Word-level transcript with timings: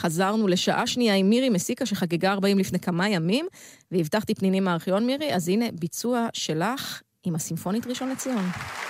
חזרנו 0.00 0.48
לשעה 0.48 0.86
שנייה 0.86 1.14
עם 1.14 1.30
מירי 1.30 1.48
מסיקה, 1.48 1.86
שחגגה 1.86 2.32
40 2.32 2.58
לפני 2.58 2.78
כמה 2.78 3.08
ימים, 3.08 3.46
והבטחתי 3.92 4.34
פנינים 4.34 4.64
מהארכיון, 4.64 5.06
מירי, 5.06 5.34
אז 5.34 5.48
הנה 5.48 5.64
ביצוע 5.72 6.26
שלך 6.32 7.02
עם 7.26 7.34
הסימפונית 7.34 7.86
ראשון 7.86 8.10
לציון. 8.10 8.44
(מחיאות 8.46 8.89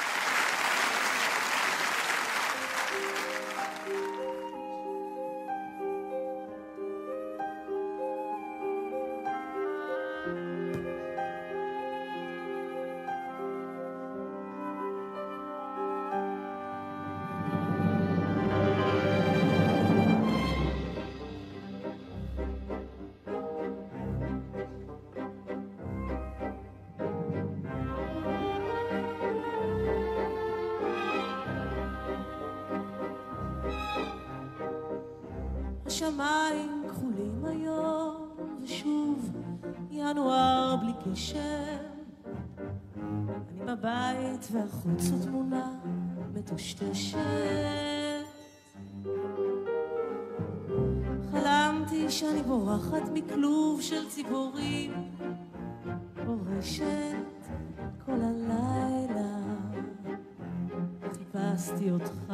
ראיתי 61.81 61.91
אותך. 61.91 62.33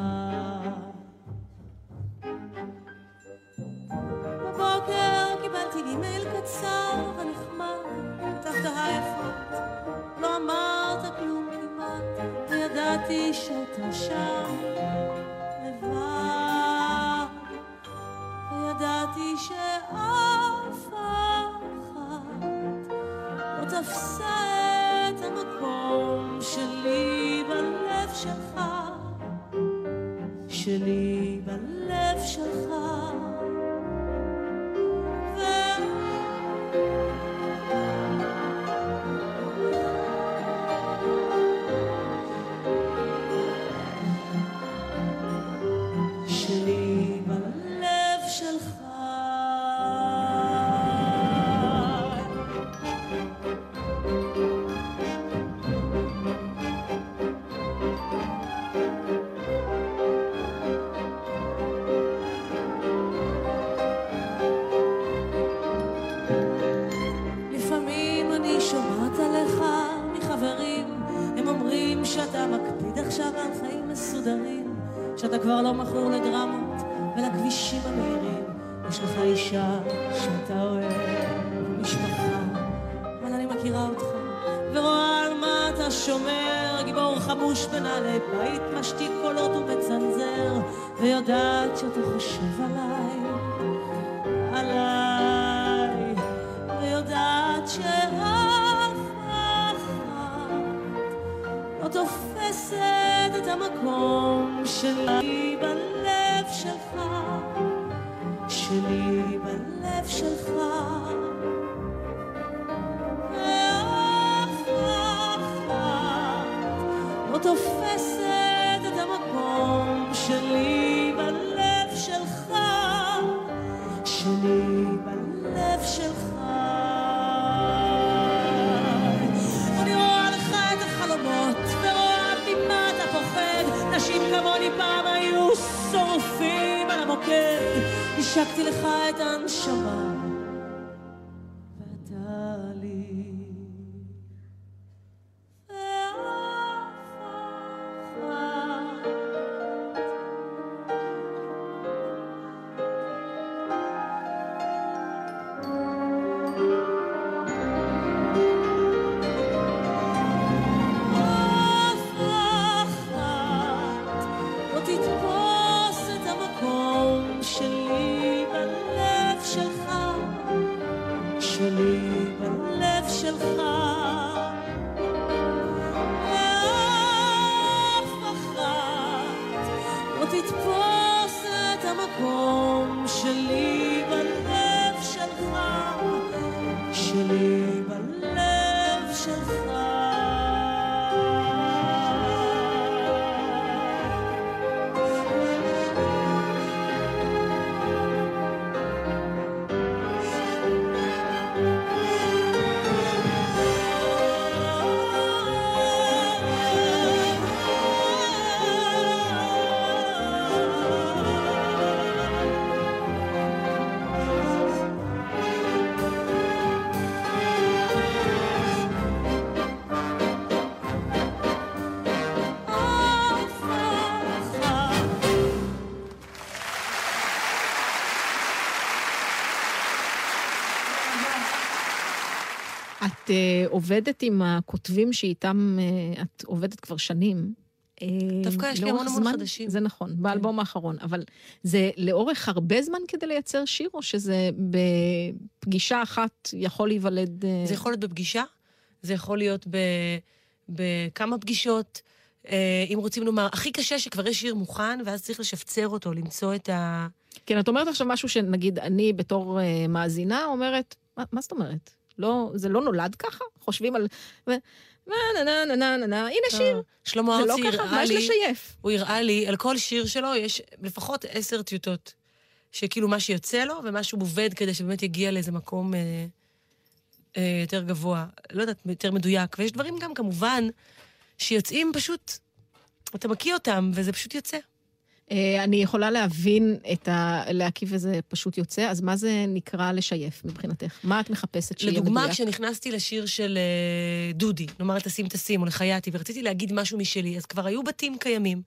השקתי 138.39 138.65
לך 138.65 138.87
את 139.09 139.21
הנשמה. 139.21 140.36
את 233.27 233.31
אה, 233.31 233.65
עובדת 233.69 234.23
עם 234.23 234.43
הכותבים 234.43 235.13
שאיתם 235.13 235.79
אה, 235.81 236.23
את 236.23 236.45
עובדת 236.45 236.81
כבר 236.81 236.97
שנים. 236.97 237.55
אה, 238.03 238.09
דווקא 238.43 238.67
יש 238.73 238.83
לי 238.83 238.91
המון 238.91 239.07
המון? 239.07 239.33
חדשים. 239.33 239.71
זה 239.71 239.81
נכון, 239.81 240.15
באלבום 240.19 240.59
האחרון. 240.59 240.97
אבל 241.03 241.23
זה 241.63 241.91
לאורך 241.97 242.49
הרבה 242.49 242.83
זמן 242.83 242.99
כדי 243.09 243.27
לייצר 243.27 243.65
שיר, 243.65 243.89
או 243.95 244.03
שזה 244.03 244.51
בפגישה 244.71 246.03
אחת 246.03 246.49
יכול 246.53 246.89
להיוולד... 246.89 247.45
זה 247.65 247.75
יכול 247.75 247.93
להיות 247.93 248.01
בפגישה, 248.01 248.43
זה 249.03 249.15
יכול 249.15 249.39
להיות 249.39 249.67
בכמה 250.69 251.39
פגישות. 251.39 252.03
אם 252.93 252.99
רוצים 252.99 253.23
לומר, 253.23 253.49
הכי 253.53 253.73
קשה 253.73 253.99
שכבר 253.99 254.29
יש 254.29 254.41
שיר 254.41 254.55
מוכן, 254.55 254.99
ואז 255.07 255.23
צריך 255.23 255.41
לשפצר 255.41 255.89
אותו, 255.89 256.13
למצוא 256.13 256.55
את 256.55 256.69
ה... 256.69 257.07
כן, 257.47 257.61
את 257.61 257.69
אומרת 257.69 257.89
עכשיו 257.89 258.07
משהו 258.07 258.29
שנגיד 258.29 258.79
אני 258.79 259.13
בתור 259.13 259.59
מאזינה 259.89 260.45
אומרת, 260.45 260.95
מה, 261.17 261.25
מה 261.33 261.41
זאת 261.41 261.53
אומרת? 261.53 261.96
לא, 262.19 262.51
זה 262.55 262.69
לא 262.69 262.83
נולד 262.83 263.15
ככה? 263.15 263.45
חושבים 263.61 263.97
על... 263.97 264.07
נה 264.47 265.15
נה 265.35 265.45
נה 265.45 265.65
נה 265.65 265.77
נה 265.77 265.97
נה 265.97 266.07
נה, 266.07 266.21
הנה 266.21 266.51
שיר. 266.51 266.83
שלמה 267.05 267.39
זה 267.41 267.47
לא 267.47 267.53
ארצי 267.53 267.73
ככה, 267.73 267.83
הראה 267.83 267.97
מה 267.97 268.05
יש 268.05 268.11
לי, 268.11 268.17
לשייף? 268.17 268.77
הוא 268.81 268.93
הראה 268.93 269.23
לי, 269.23 269.47
על 269.49 269.57
כל 269.57 269.77
שיר 269.77 270.07
שלו 270.07 270.35
יש 270.35 270.63
לפחות 270.83 271.25
עשר 271.29 271.63
טיוטות. 271.63 272.15
שכאילו 272.73 273.09
מה 273.09 273.21
שיוצא 273.21 273.65
לו, 273.65 273.75
ומה 273.85 274.03
שהוא 274.03 274.23
עובד 274.23 274.55
כדי 274.55 274.75
שבאמת 274.75 275.03
יגיע 275.03 275.31
לאיזה 275.31 275.53
מקום 275.53 275.95
אה, 275.95 276.27
אה, 277.37 277.59
יותר 277.63 277.83
גבוה. 277.83 278.27
לא 278.53 278.61
יודעת, 278.61 278.77
יותר 278.87 279.11
מדויק. 279.11 279.57
ויש 279.59 279.73
דברים 279.73 279.99
גם, 279.99 280.15
כמובן, 280.15 280.65
שיוצאים 281.39 281.93
פשוט, 281.95 282.33
אתה 283.15 283.29
מקיא 283.29 283.55
אותם, 283.55 283.91
וזה 283.95 284.13
פשוט 284.13 284.35
יוצא. 284.35 284.59
אה, 285.31 285.65
אני 285.65 285.83
יכולה 285.83 286.11
להבין 286.11 286.77
את 286.93 287.09
ה... 287.09 287.43
להקיף 287.51 287.89
וזה 287.93 288.21
פשוט 288.29 288.59
יוצא, 288.59 288.83
אז 288.83 289.01
מה 289.01 289.17
זה 289.17 289.45
נקרא 289.49 289.93
לשייף 289.93 290.45
מבחינתך? 290.45 290.99
מה 291.05 291.21
את 291.21 291.31
מחפשת 291.31 291.79
שיהיה 291.79 291.93
מדויק? 291.93 292.05
לדוגמה, 292.05 292.33
כשנכנסתי 292.33 292.93
לשיר 292.93 293.27
של 293.27 293.59
אה, 293.59 294.33
דודי, 294.33 294.67
נאמר 294.81 294.99
תשים 294.99 295.29
תשים, 295.29 295.61
או 295.61 295.67
לחייתי, 295.67 296.11
ורציתי 296.15 296.43
להגיד 296.43 296.73
משהו 296.73 296.99
משלי, 296.99 297.37
אז 297.37 297.47
כבר 297.47 297.67
היו 297.67 297.83
בתים 297.83 298.19
קיימים, 298.19 298.63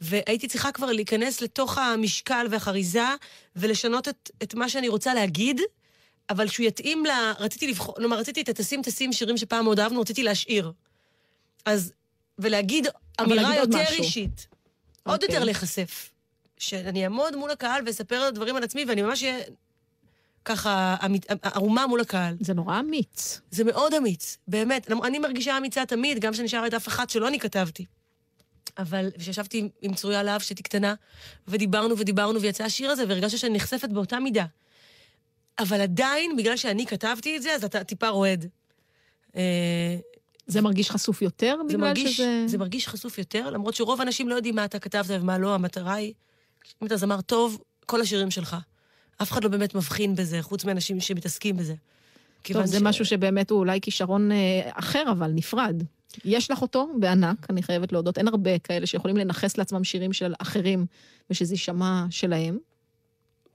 והייתי 0.00 0.48
צריכה 0.48 0.72
כבר 0.72 0.92
להיכנס 0.92 1.40
לתוך 1.40 1.78
המשקל 1.78 2.46
והחריזה, 2.50 3.08
ולשנות 3.56 4.08
את, 4.08 4.30
את 4.42 4.54
מה 4.54 4.68
שאני 4.68 4.88
רוצה 4.88 5.14
להגיד, 5.14 5.60
אבל 6.30 6.48
שהוא 6.48 6.66
יתאים 6.66 7.06
ל... 7.06 7.10
רציתי 7.38 7.66
לבחור, 7.66 7.94
כלומר, 7.94 8.18
רציתי 8.18 8.40
את 8.40 8.48
התשים 8.48 8.82
תשים 8.82 9.12
שירים 9.12 9.36
שפעם 9.36 9.64
מאוד 9.64 9.80
אהבנו, 9.80 10.00
רציתי 10.00 10.22
להשאיר. 10.22 10.72
אז, 11.64 11.92
ולהגיד 12.38 12.86
אמירה 13.20 13.56
יותר 13.56 13.82
משהו. 13.82 14.04
אישית. 14.04 14.55
עוד 15.06 15.22
אוקיי. 15.22 15.34
יותר 15.34 15.44
להיחשף. 15.44 16.12
שאני 16.58 17.04
אעמוד 17.04 17.36
מול 17.36 17.50
הקהל 17.50 17.82
ואספר 17.86 18.30
דברים 18.30 18.56
על 18.56 18.62
עצמי, 18.64 18.84
ואני 18.88 19.02
ממש 19.02 19.22
אהיה 19.22 19.38
ככה 20.44 20.96
ערומה 21.42 21.86
מול 21.86 22.00
הקהל. 22.00 22.36
זה 22.40 22.54
נורא 22.54 22.80
אמיץ. 22.80 23.40
זה 23.50 23.64
מאוד 23.64 23.94
אמיץ, 23.94 24.36
באמת. 24.48 24.90
אני 25.04 25.18
מרגישה 25.18 25.56
אמיצה 25.58 25.86
תמיד, 25.86 26.18
גם 26.20 26.32
כשנשאר 26.32 26.66
את 26.66 26.74
אף 26.74 26.88
אחת 26.88 27.10
שלא 27.10 27.28
אני 27.28 27.40
כתבתי. 27.40 27.86
אבל 28.78 29.10
כשישבתי 29.18 29.58
עם- 29.58 29.68
עם 29.82 29.94
צרויה 29.94 30.22
להב, 30.22 30.40
שהייתי 30.40 30.62
קטנה, 30.62 30.94
ודיברנו 31.48 31.98
ודיברנו, 31.98 32.40
ויצא 32.40 32.64
השיר 32.64 32.90
הזה, 32.90 33.04
והרגשתי 33.08 33.38
שאני 33.38 33.56
נחשפת 33.56 33.88
באותה 33.88 34.20
מידה. 34.20 34.44
אבל 35.58 35.80
עדיין, 35.80 36.36
בגלל 36.36 36.56
שאני 36.56 36.86
כתבתי 36.86 37.36
את 37.36 37.42
זה, 37.42 37.54
אז 37.54 37.64
אתה 37.64 37.84
טיפה 37.84 38.08
רועד. 38.08 38.48
זה 40.46 40.60
מרגיש 40.60 40.90
חשוף 40.90 41.22
יותר 41.22 41.56
זה 41.68 41.76
בגלל 41.76 41.88
מרגיש, 41.88 42.16
שזה... 42.16 42.44
זה 42.46 42.58
מרגיש 42.58 42.88
חשוף 42.88 43.18
יותר, 43.18 43.50
למרות 43.50 43.74
שרוב 43.74 44.00
האנשים 44.00 44.28
לא 44.28 44.34
יודעים 44.34 44.54
מה 44.54 44.64
אתה 44.64 44.78
כתבת 44.78 45.20
ומה 45.20 45.38
לא, 45.38 45.54
המטרה 45.54 45.94
היא, 45.94 46.12
אם 46.82 46.86
אתה 46.86 46.96
זמר 46.96 47.20
טוב, 47.20 47.58
כל 47.86 48.00
השירים 48.00 48.30
שלך. 48.30 48.56
אף 49.22 49.32
אחד 49.32 49.44
לא 49.44 49.50
באמת 49.50 49.74
מבחין 49.74 50.14
בזה, 50.14 50.42
חוץ 50.42 50.64
מאנשים 50.64 51.00
שמתעסקים 51.00 51.56
בזה. 51.56 51.74
טוב, 52.52 52.64
זה 52.66 52.78
ש- 52.78 52.82
משהו 52.82 53.04
שבאמת 53.04 53.50
הוא 53.50 53.58
אולי 53.58 53.80
כישרון 53.80 54.32
אה, 54.32 54.36
אחר, 54.74 55.04
אבל 55.10 55.30
נפרד. 55.30 55.82
יש 56.24 56.50
לך 56.50 56.62
אותו 56.62 56.88
בענק, 57.00 57.46
אני 57.50 57.62
חייבת 57.62 57.92
להודות. 57.92 58.18
אין 58.18 58.28
הרבה 58.28 58.58
כאלה 58.58 58.86
שיכולים 58.86 59.16
לנכס 59.16 59.58
לעצמם 59.58 59.84
שירים 59.84 60.12
של 60.12 60.34
אחרים, 60.38 60.86
ושזה 61.30 61.54
יישמע 61.54 62.04
שלהם. 62.10 62.58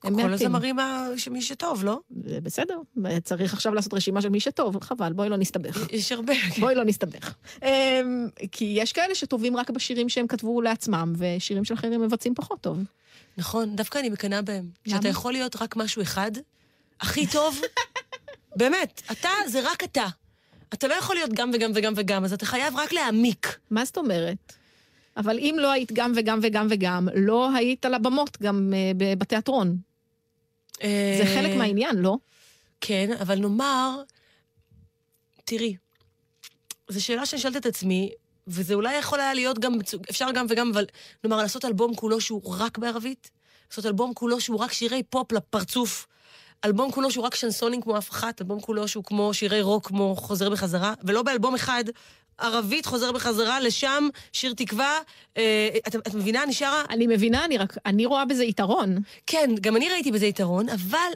כל. 0.02 0.34
הזמרים, 0.34 0.76
שמי 1.18 1.42
שטוב, 1.42 1.84
לא? 1.84 2.00
זה 2.26 2.42
בסדר, 2.42 2.80
צריך 3.24 3.54
עכשיו 3.54 3.74
לעשות 3.74 3.94
רשימה 3.94 4.22
של 4.22 4.30
מי 4.30 4.40
שטוב, 4.40 4.84
חבל, 4.84 5.14
בואי 5.14 5.30
לא 5.30 5.38
נסתבך. 5.38 5.88
יש 5.94 6.12
הרבה. 6.12 6.34
בואי 6.60 6.76
לא 6.76 6.84
נסתבך. 6.84 7.34
אמ, 7.64 8.28
כי 8.52 8.74
יש 8.78 8.94
כאלה 8.94 9.16
שטובים 9.16 9.58
רק 9.58 9.70
בשירים 9.70 10.10
שהם 10.10 10.28
כתבו 10.28 10.62
לעצמם, 10.62 11.14
ושירים 11.18 11.66
של 11.66 11.74
אחרים 11.74 12.02
מבצעים 12.02 12.36
פחות 12.36 12.62
טוב. 12.62 12.78
נכון, 13.38 13.76
דווקא 13.76 14.00
אני 14.00 14.10
מקנאה 14.10 14.42
בהם. 14.42 14.70
שאתה 14.88 15.08
יכול 15.08 15.34
להיות 15.34 15.62
רק 15.62 15.76
משהו 15.76 16.02
אחד, 16.02 16.32
הכי 17.02 17.28
טוב, 17.28 17.62
באמת, 18.60 19.02
אתה 19.12 19.30
זה 19.48 19.72
רק 19.72 19.84
אתה. 19.84 20.06
אתה 20.74 20.88
לא 20.88 20.94
יכול 20.94 21.16
להיות 21.16 21.34
גם 21.34 21.52
וגם 21.54 21.72
וגם 21.76 21.94
וגם, 21.96 22.24
אז 22.24 22.34
אתה 22.34 22.46
חייב 22.46 22.76
רק 22.76 22.94
להעמיק. 22.94 23.60
מה 23.72 23.86
זאת 23.86 23.98
אומרת? 23.98 24.54
אבל 25.18 25.40
אם 25.40 25.56
לא 25.60 25.72
היית 25.72 25.92
גם 25.92 26.12
וגם 26.16 26.40
וגם 26.44 26.68
וגם, 26.70 27.08
לא 27.16 27.56
היית 27.56 27.86
על 27.86 27.94
הבמות 27.94 28.38
גם 28.42 28.74
אה, 28.74 29.16
בתיאטרון. 29.18 29.78
זה 31.18 31.24
חלק 31.36 31.58
מהעניין, 31.58 31.98
לא? 31.98 32.18
כן, 32.82 33.10
אבל 33.22 33.40
נאמר, 33.40 34.02
תראי, 35.46 35.76
זו 36.90 37.04
שאלה 37.04 37.26
שאני 37.26 37.42
שואלת 37.42 37.58
את 37.58 37.66
עצמי, 37.66 38.12
וזה 38.48 38.74
אולי 38.74 38.96
יכול 38.96 39.20
היה 39.20 39.34
להיות 39.34 39.60
גם, 39.60 39.74
אפשר 40.10 40.28
גם 40.34 40.46
וגם, 40.50 40.72
אבל 40.74 40.86
נאמר, 41.24 41.38
לעשות 41.38 41.66
אלבום 41.66 41.96
כולו 41.96 42.22
שהוא 42.22 42.42
רק 42.58 42.78
בערבית, 42.78 43.32
לעשות 43.70 43.86
אלבום 43.86 44.14
כולו 44.14 44.42
שהוא 44.42 44.60
רק 44.60 44.72
שירי 44.72 45.04
פופ 45.04 45.32
לפרצוף, 45.32 46.08
אלבום 46.66 46.92
כולו 46.92 47.12
שהוא 47.12 47.26
רק 47.26 47.36
שנסונים 47.36 47.82
כמו 47.82 47.98
אף 47.98 48.10
אחת, 48.10 48.42
אלבום 48.42 48.60
כולו 48.60 48.88
שהוא 48.88 49.04
כמו 49.04 49.34
שירי 49.34 49.62
רוק 49.62 49.88
כמו 49.88 50.16
חוזר 50.16 50.50
בחזרה, 50.50 50.94
ולא 51.04 51.24
באלבום 51.24 51.56
אחד, 51.56 51.84
ערבית 52.42 52.86
חוזר 52.86 53.12
בחזרה, 53.12 53.60
לשם, 53.60 54.10
שיר 54.34 54.54
תקווה. 54.54 55.00
אה, 55.38 55.70
את, 55.88 55.96
את 55.96 56.14
מבינה? 56.14 56.44
אני 56.44 56.54
שרה... 56.54 56.84
אני 56.90 57.08
מבינה, 57.08 57.46
אני 57.46 57.58
רק, 57.58 57.78
אני 57.86 58.06
רואה 58.06 58.26
בזה 58.26 58.44
יתרון. 58.44 58.98
כן, 59.28 59.50
גם 59.62 59.76
אני 59.76 59.90
ראיתי 59.90 60.12
בזה 60.12 60.26
יתרון, 60.26 60.70
אבל 60.70 61.12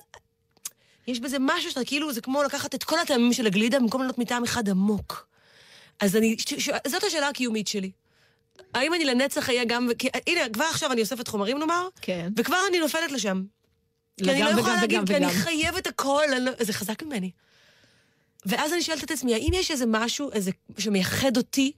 יש 1.08 1.20
בזה 1.20 1.38
משהו 1.40 1.70
שאתה 1.70 1.86
כאילו, 1.86 2.14
זה 2.14 2.22
כמו 2.22 2.44
לקחת 2.44 2.76
את 2.76 2.84
כל 2.84 3.00
הטעמים 3.00 3.34
של 3.34 3.48
הגלידה 3.48 3.80
במקום 3.80 4.02
לעלות 4.02 4.18
מטעם 4.18 4.44
אחד 4.44 4.70
עמוק. 4.70 5.28
אז 6.00 6.16
אני, 6.16 6.36
ש, 6.40 6.54
ש, 6.54 6.70
זאת 6.88 7.04
השאלה 7.04 7.28
הקיומית 7.28 7.68
שלי. 7.68 7.92
האם 8.74 8.94
אני 8.94 9.06
לנצח 9.06 9.50
אהיה 9.50 9.66
גם, 9.66 9.90
כי, 10.00 10.08
הנה, 10.28 10.50
כבר 10.54 10.66
עכשיו 10.66 10.92
אני 10.92 11.02
אוספת 11.02 11.28
חומרים 11.28 11.60
נאמר, 11.60 11.88
כן. 12.02 12.30
וכבר 12.38 12.58
אני 12.70 12.80
נופלת 12.80 13.12
לשם. 13.12 13.44
כי 14.24 14.32
אני 14.32 14.42
לא 14.42 14.50
יכולה 14.50 14.62
וגם 14.62 14.82
להגיד, 14.82 14.98
וגם 14.98 15.06
כי 15.06 15.16
אני. 15.16 15.30
חייבת 15.30 15.88
הכל, 15.88 16.24
אני 16.36 16.46
לא, 16.46 16.52
זה 16.60 16.74
חזק 16.74 17.04
ממני. 17.04 17.32
ואז 18.46 18.74
אני 18.74 18.82
שואלת 18.82 19.04
את 19.04 19.12
עצמי, 19.12 19.34
האם 19.34 19.52
יש 19.54 19.72
איזה 19.72 19.86
משהו, 19.88 20.32
איזה, 20.32 20.52
שמייחד 20.78 21.38
אותי? 21.38 21.72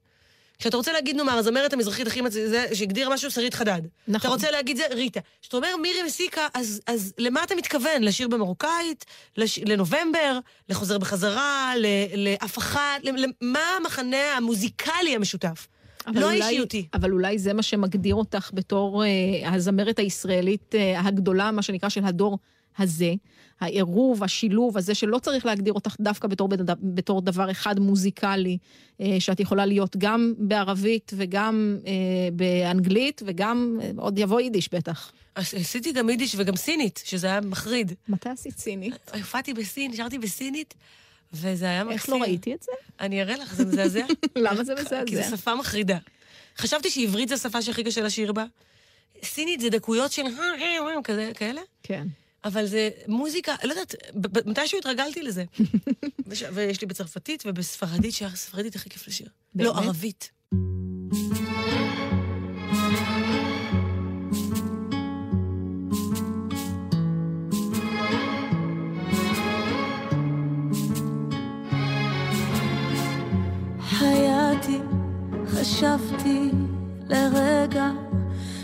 כשאתה 0.60 0.78
רוצה 0.78 0.94
להגיד, 0.94 1.16
נאמר, 1.16 1.38
הזמרת 1.38 1.74
המזרחית 1.74 2.08
הכי 2.08 2.22
מצ... 2.22 2.34
זה, 2.34 2.66
שהגדירה 2.74 3.14
משהו, 3.14 3.32
שרית 3.32 3.54
חדד. 3.54 3.82
נכון. 4.08 4.18
אתה 4.20 4.28
רוצה 4.28 4.52
להגיד 4.52 4.78
זה, 4.78 4.84
ריטה. 4.92 5.20
כשאתה 5.42 5.58
אומר 5.58 5.76
מירי 5.82 6.04
מסיקה, 6.04 6.48
אז, 6.54 6.82
אז 6.88 7.14
למה 7.18 7.44
אתה 7.44 7.56
מתכוון? 7.56 8.04
לשיר 8.04 8.28
במרוקאית? 8.28 9.06
לש... 9.38 9.60
לנובמבר? 9.60 10.40
לחוזר 10.70 10.98
בחזרה? 10.98 11.74
ל... 11.78 11.86
לאף 12.18 12.58
אחת? 12.58 13.00
ל... 13.04 13.26
מה 13.42 13.60
המחנה 13.78 14.34
המוזיקלי 14.38 15.16
המשותף? 15.16 15.68
אבל 16.08 16.20
לא 16.22 16.26
אולי- 16.26 16.42
האישיותי. 16.42 16.88
אבל 16.94 17.12
אולי 17.12 17.40
זה 17.40 17.54
מה 17.54 17.64
שמגדיר 17.64 18.16
אותך 18.16 18.50
בתור 18.54 19.04
אה, 19.06 19.10
הזמרת 19.54 20.00
הישראלית 20.00 20.76
אה, 20.76 21.00
הגדולה, 21.00 21.52
מה 21.52 21.62
שנקרא, 21.62 21.90
של 21.90 22.06
הדור 22.06 22.38
הזה. 22.80 23.14
העירוב, 23.60 24.24
השילוב 24.24 24.78
הזה, 24.78 24.96
שלא 24.96 25.20
צריך 25.20 25.46
להגדיר 25.46 25.74
אותך 25.74 25.96
דווקא 26.00 26.28
בתור, 26.28 26.50
בתור 26.82 27.22
דבר 27.22 27.52
אחד 27.52 27.80
מוזיקלי, 27.80 28.58
אה, 29.02 29.16
שאת 29.20 29.40
יכולה 29.40 29.66
להיות 29.66 29.98
גם 29.98 30.34
בערבית 30.38 31.12
וגם 31.16 31.78
אה, 31.88 31.92
באנגלית, 32.34 33.22
וגם, 33.26 33.80
אה, 33.82 33.92
עוד 33.98 34.20
יבוא 34.20 34.42
יידיש 34.42 34.70
בטח. 34.74 35.12
עשיתי 35.36 35.92
גם 35.92 36.10
יידיש 36.10 36.36
וגם 36.38 36.56
סינית, 36.56 37.04
שזה 37.06 37.28
היה 37.28 37.42
מחריד. 37.42 37.94
מתי 38.10 38.30
עשית 38.30 38.58
סינית? 38.58 39.12
הופעתי 39.14 39.54
בסין, 39.54 39.96
שרתי 39.96 40.20
בסינית, 40.20 40.74
וזה 41.34 41.66
היה 41.66 41.84
מקסים. 41.84 41.98
איך 41.98 42.10
לא 42.10 42.16
ראיתי 42.16 42.54
את 42.54 42.64
זה? 42.64 42.72
אני 43.00 43.22
אראה 43.22 43.38
לך, 43.38 43.56
זה 43.56 43.66
מזעזע. 43.66 44.06
למה 44.36 44.64
זה 44.64 44.74
כי 44.76 44.82
מזעזע? 44.82 45.30
זו 45.30 45.38
שפה 45.38 45.56
מחרידה. 45.56 45.98
חשבתי 46.58 46.90
שעברית 46.90 47.30
זו 47.30 47.36
השפה 47.36 47.62
שהכי 47.62 47.84
קשה 47.84 48.02
לשיר 48.02 48.34
בה. 48.34 48.46
סינית 49.24 49.60
זה 49.60 49.70
דקויות 49.70 50.12
של 50.12 50.24
כזה, 51.04 51.32
כאלה, 51.36 51.62
כן. 51.84 52.08
אבל 52.48 52.66
זה 52.66 52.90
מוזיקה, 53.08 53.56
לא 53.64 53.70
יודעת, 53.70 53.96
מתישהו 54.46 54.80
התרגלתי 54.80 55.22
לזה. 55.24 55.44
וש- 56.28 56.44
ויש 56.54 56.82
לי 56.82 56.88
בצרפתית 56.88 57.44
ובספרדית, 57.48 58.14
שהספרדית 58.14 58.76
הכי 58.76 58.90
כיף 58.90 59.08
לשיר. 59.08 59.28
לא, 59.56 59.74
באמת? 59.74 59.86
ערבית. 59.86 60.32
חייתי, 73.82 74.80
חשבתי 75.48 76.52
לרגע, 77.10 77.92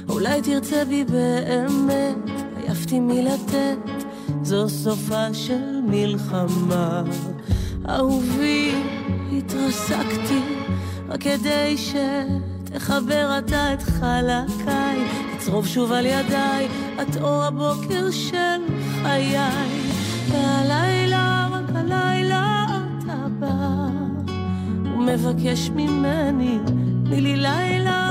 אולי 0.10 0.42
תרצה 0.42 0.86
בי 0.86 1.04
באמת, 1.06 2.43
עייפתי 2.64 3.00
מלתת, 3.00 4.06
זו 4.42 4.70
סופה 4.70 5.34
של 5.34 5.82
מלחמה. 5.88 7.04
אהובי, 7.90 8.72
התרסקתי 9.38 10.40
רק 11.10 11.22
כדי 11.22 11.76
שתחבר 11.78 13.40
אתה 13.40 13.74
את 13.74 13.82
חלקיי, 13.82 15.08
תצרוב 15.38 15.68
שוב 15.68 15.92
על 15.92 16.06
ידיי, 16.06 16.68
את 17.02 17.18
אור 17.22 17.44
הבוקר 17.44 18.12
של 18.12 18.62
חיי. 19.02 19.38
והלילה, 20.32 21.48
רק 21.52 21.76
הלילה 21.76 22.66
אתה 22.98 23.28
בא, 23.40 23.88
ומבקש 24.84 25.70
ממני, 25.70 26.60
תני 27.06 27.22
לי 27.22 27.36
לילה, 27.36 28.03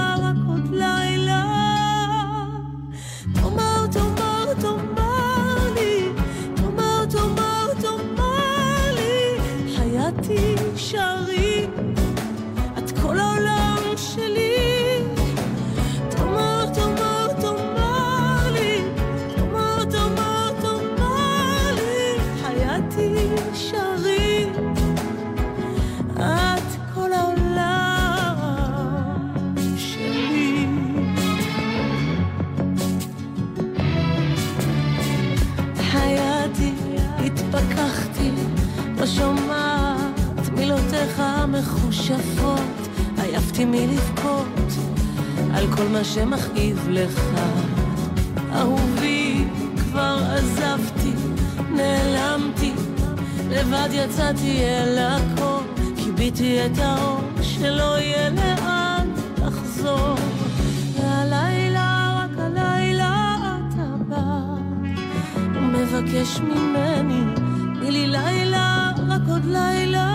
עייפתי 43.63 43.87
מלבכות 43.87 44.73
על 45.55 45.67
כל 45.77 45.89
מה 45.89 46.05
שמכאיב 46.05 46.89
לך. 46.91 47.21
אהובי, 48.55 49.45
כבר 49.77 50.19
עזבתי, 50.31 51.13
נעלמתי, 51.71 52.73
לבד 53.51 53.89
יצאתי 53.93 54.61
אל 54.61 54.99
הכל, 54.99 55.63
כיביתי 55.97 56.67
את 56.67 56.79
האור 56.79 57.21
שלא 57.43 57.99
יהיה 57.99 58.31
לאן 58.31 59.09
לחזור. 59.39 60.15
והלילה, 60.97 62.15
רק 62.25 62.39
הלילה 62.39 63.37
אתה 63.69 63.85
בא. 64.09 64.41
ומבקש 65.55 66.41
ממני, 66.41 67.23
תני 67.75 67.91
לי 67.91 68.07
לילה, 68.07 68.93
רק 69.09 69.21
עוד 69.29 69.45
לילה. 69.45 70.12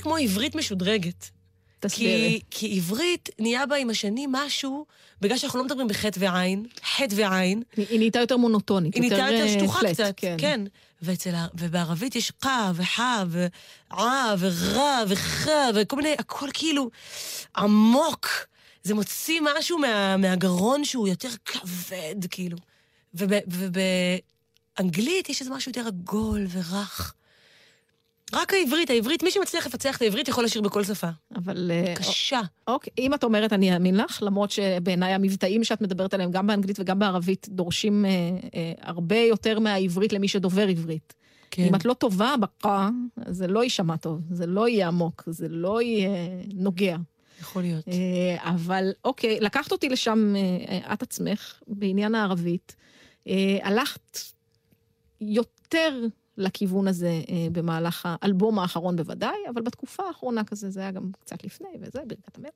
זה 0.00 0.04
כמו 0.04 0.16
עברית 0.16 0.54
משודרגת. 0.54 1.30
תסבירי. 1.80 2.40
כי, 2.50 2.68
כי 2.68 2.76
עברית 2.76 3.28
נהיה 3.38 3.66
בה 3.66 3.76
עם 3.76 3.90
השנים 3.90 4.32
משהו, 4.32 4.86
בגלל 5.20 5.38
שאנחנו 5.38 5.58
לא 5.58 5.64
מדברים 5.64 5.88
בחטא 5.88 6.18
ועין, 6.22 6.66
חטא 6.96 7.14
ועין, 7.16 7.62
היא 7.76 7.98
נהייתה 7.98 8.18
יותר 8.18 8.36
מונוטונית, 8.36 8.94
היא 8.94 9.00
נהייתה 9.02 9.32
יותר 9.32 9.46
אה, 9.46 9.58
שטוחה 9.60 9.80
flat, 9.80 9.92
קצת, 9.92 10.14
כן. 10.16 10.36
כן. 10.38 10.60
ואצל, 11.02 11.34
ובערבית 11.54 12.16
יש 12.16 12.32
חה 12.42 12.72
וחה 12.74 13.24
ועה 13.28 14.34
ורע 14.38 15.02
וחה 15.08 15.50
וכל 15.74 15.96
מיני, 15.96 16.14
הכל 16.18 16.48
כאילו 16.52 16.90
עמוק. 17.56 18.28
זה 18.82 18.94
מוציא 18.94 19.40
משהו 19.58 19.78
מה, 19.78 20.16
מהגרון 20.16 20.84
שהוא 20.84 21.08
יותר 21.08 21.28
כבד, 21.44 22.14
כאילו. 22.30 22.58
וב- 23.14 23.32
ובאנגלית 24.78 25.28
יש 25.28 25.40
איזה 25.40 25.50
משהו 25.50 25.70
יותר 25.70 25.86
עגול 25.86 26.46
ורך. 26.50 27.14
רק 28.32 28.54
העברית, 28.54 28.90
העברית, 28.90 29.22
מי 29.22 29.30
שמצליח 29.30 29.66
לפצח 29.66 29.96
את 29.96 30.02
העברית 30.02 30.28
יכול 30.28 30.44
לשיר 30.44 30.62
בכל 30.62 30.84
שפה. 30.84 31.08
אבל... 31.36 31.70
אה, 31.74 31.94
קשה. 31.96 32.40
אוקיי, 32.66 32.92
אם 32.98 33.14
את 33.14 33.24
אומרת, 33.24 33.52
אני 33.52 33.74
אאמין 33.74 33.96
לך, 33.96 34.22
למרות 34.22 34.50
שבעיניי 34.50 35.14
המבטאים 35.14 35.64
שאת 35.64 35.80
מדברת 35.80 36.14
עליהם, 36.14 36.30
גם 36.30 36.46
באנגלית 36.46 36.80
וגם 36.80 36.98
בערבית, 36.98 37.46
דורשים 37.50 38.04
אה, 38.04 38.10
אה, 38.54 38.72
הרבה 38.80 39.16
יותר 39.16 39.58
מהעברית 39.58 40.12
למי 40.12 40.28
שדובר 40.28 40.68
עברית. 40.68 41.14
כן. 41.50 41.62
אם 41.62 41.74
את 41.74 41.84
לא 41.84 41.94
טובה 41.94 42.34
בקה, 42.40 42.88
זה 43.26 43.46
לא 43.46 43.64
יישמע 43.64 43.96
טוב, 43.96 44.20
זה 44.30 44.46
לא 44.46 44.68
יהיה 44.68 44.88
עמוק, 44.88 45.22
זה 45.26 45.48
לא 45.48 45.82
יהיה 45.82 46.10
נוגע. 46.54 46.96
יכול 47.40 47.62
להיות. 47.62 47.88
אה, 47.88 48.50
אבל 48.50 48.92
אוקיי, 49.04 49.40
לקחת 49.40 49.72
אותי 49.72 49.88
לשם 49.88 50.34
אה, 50.36 50.40
אה, 50.74 50.92
את 50.92 51.02
עצמך, 51.02 51.60
בעניין 51.66 52.14
הערבית. 52.14 52.76
אה, 53.28 53.58
הלכת 53.62 54.18
יותר 55.20 56.06
לכיוון 56.40 56.88
הזה 56.88 57.22
אה, 57.28 57.46
במהלך 57.52 58.08
האלבום 58.10 58.58
האחרון 58.58 58.96
בוודאי, 58.96 59.36
אבל 59.54 59.62
בתקופה 59.62 60.02
האחרונה 60.06 60.44
כזה, 60.44 60.70
זה 60.70 60.80
היה 60.80 60.90
גם 60.90 61.10
קצת 61.20 61.44
לפני, 61.44 61.68
וזה, 61.80 62.00
ברכת 62.06 62.38
המלך. 62.38 62.50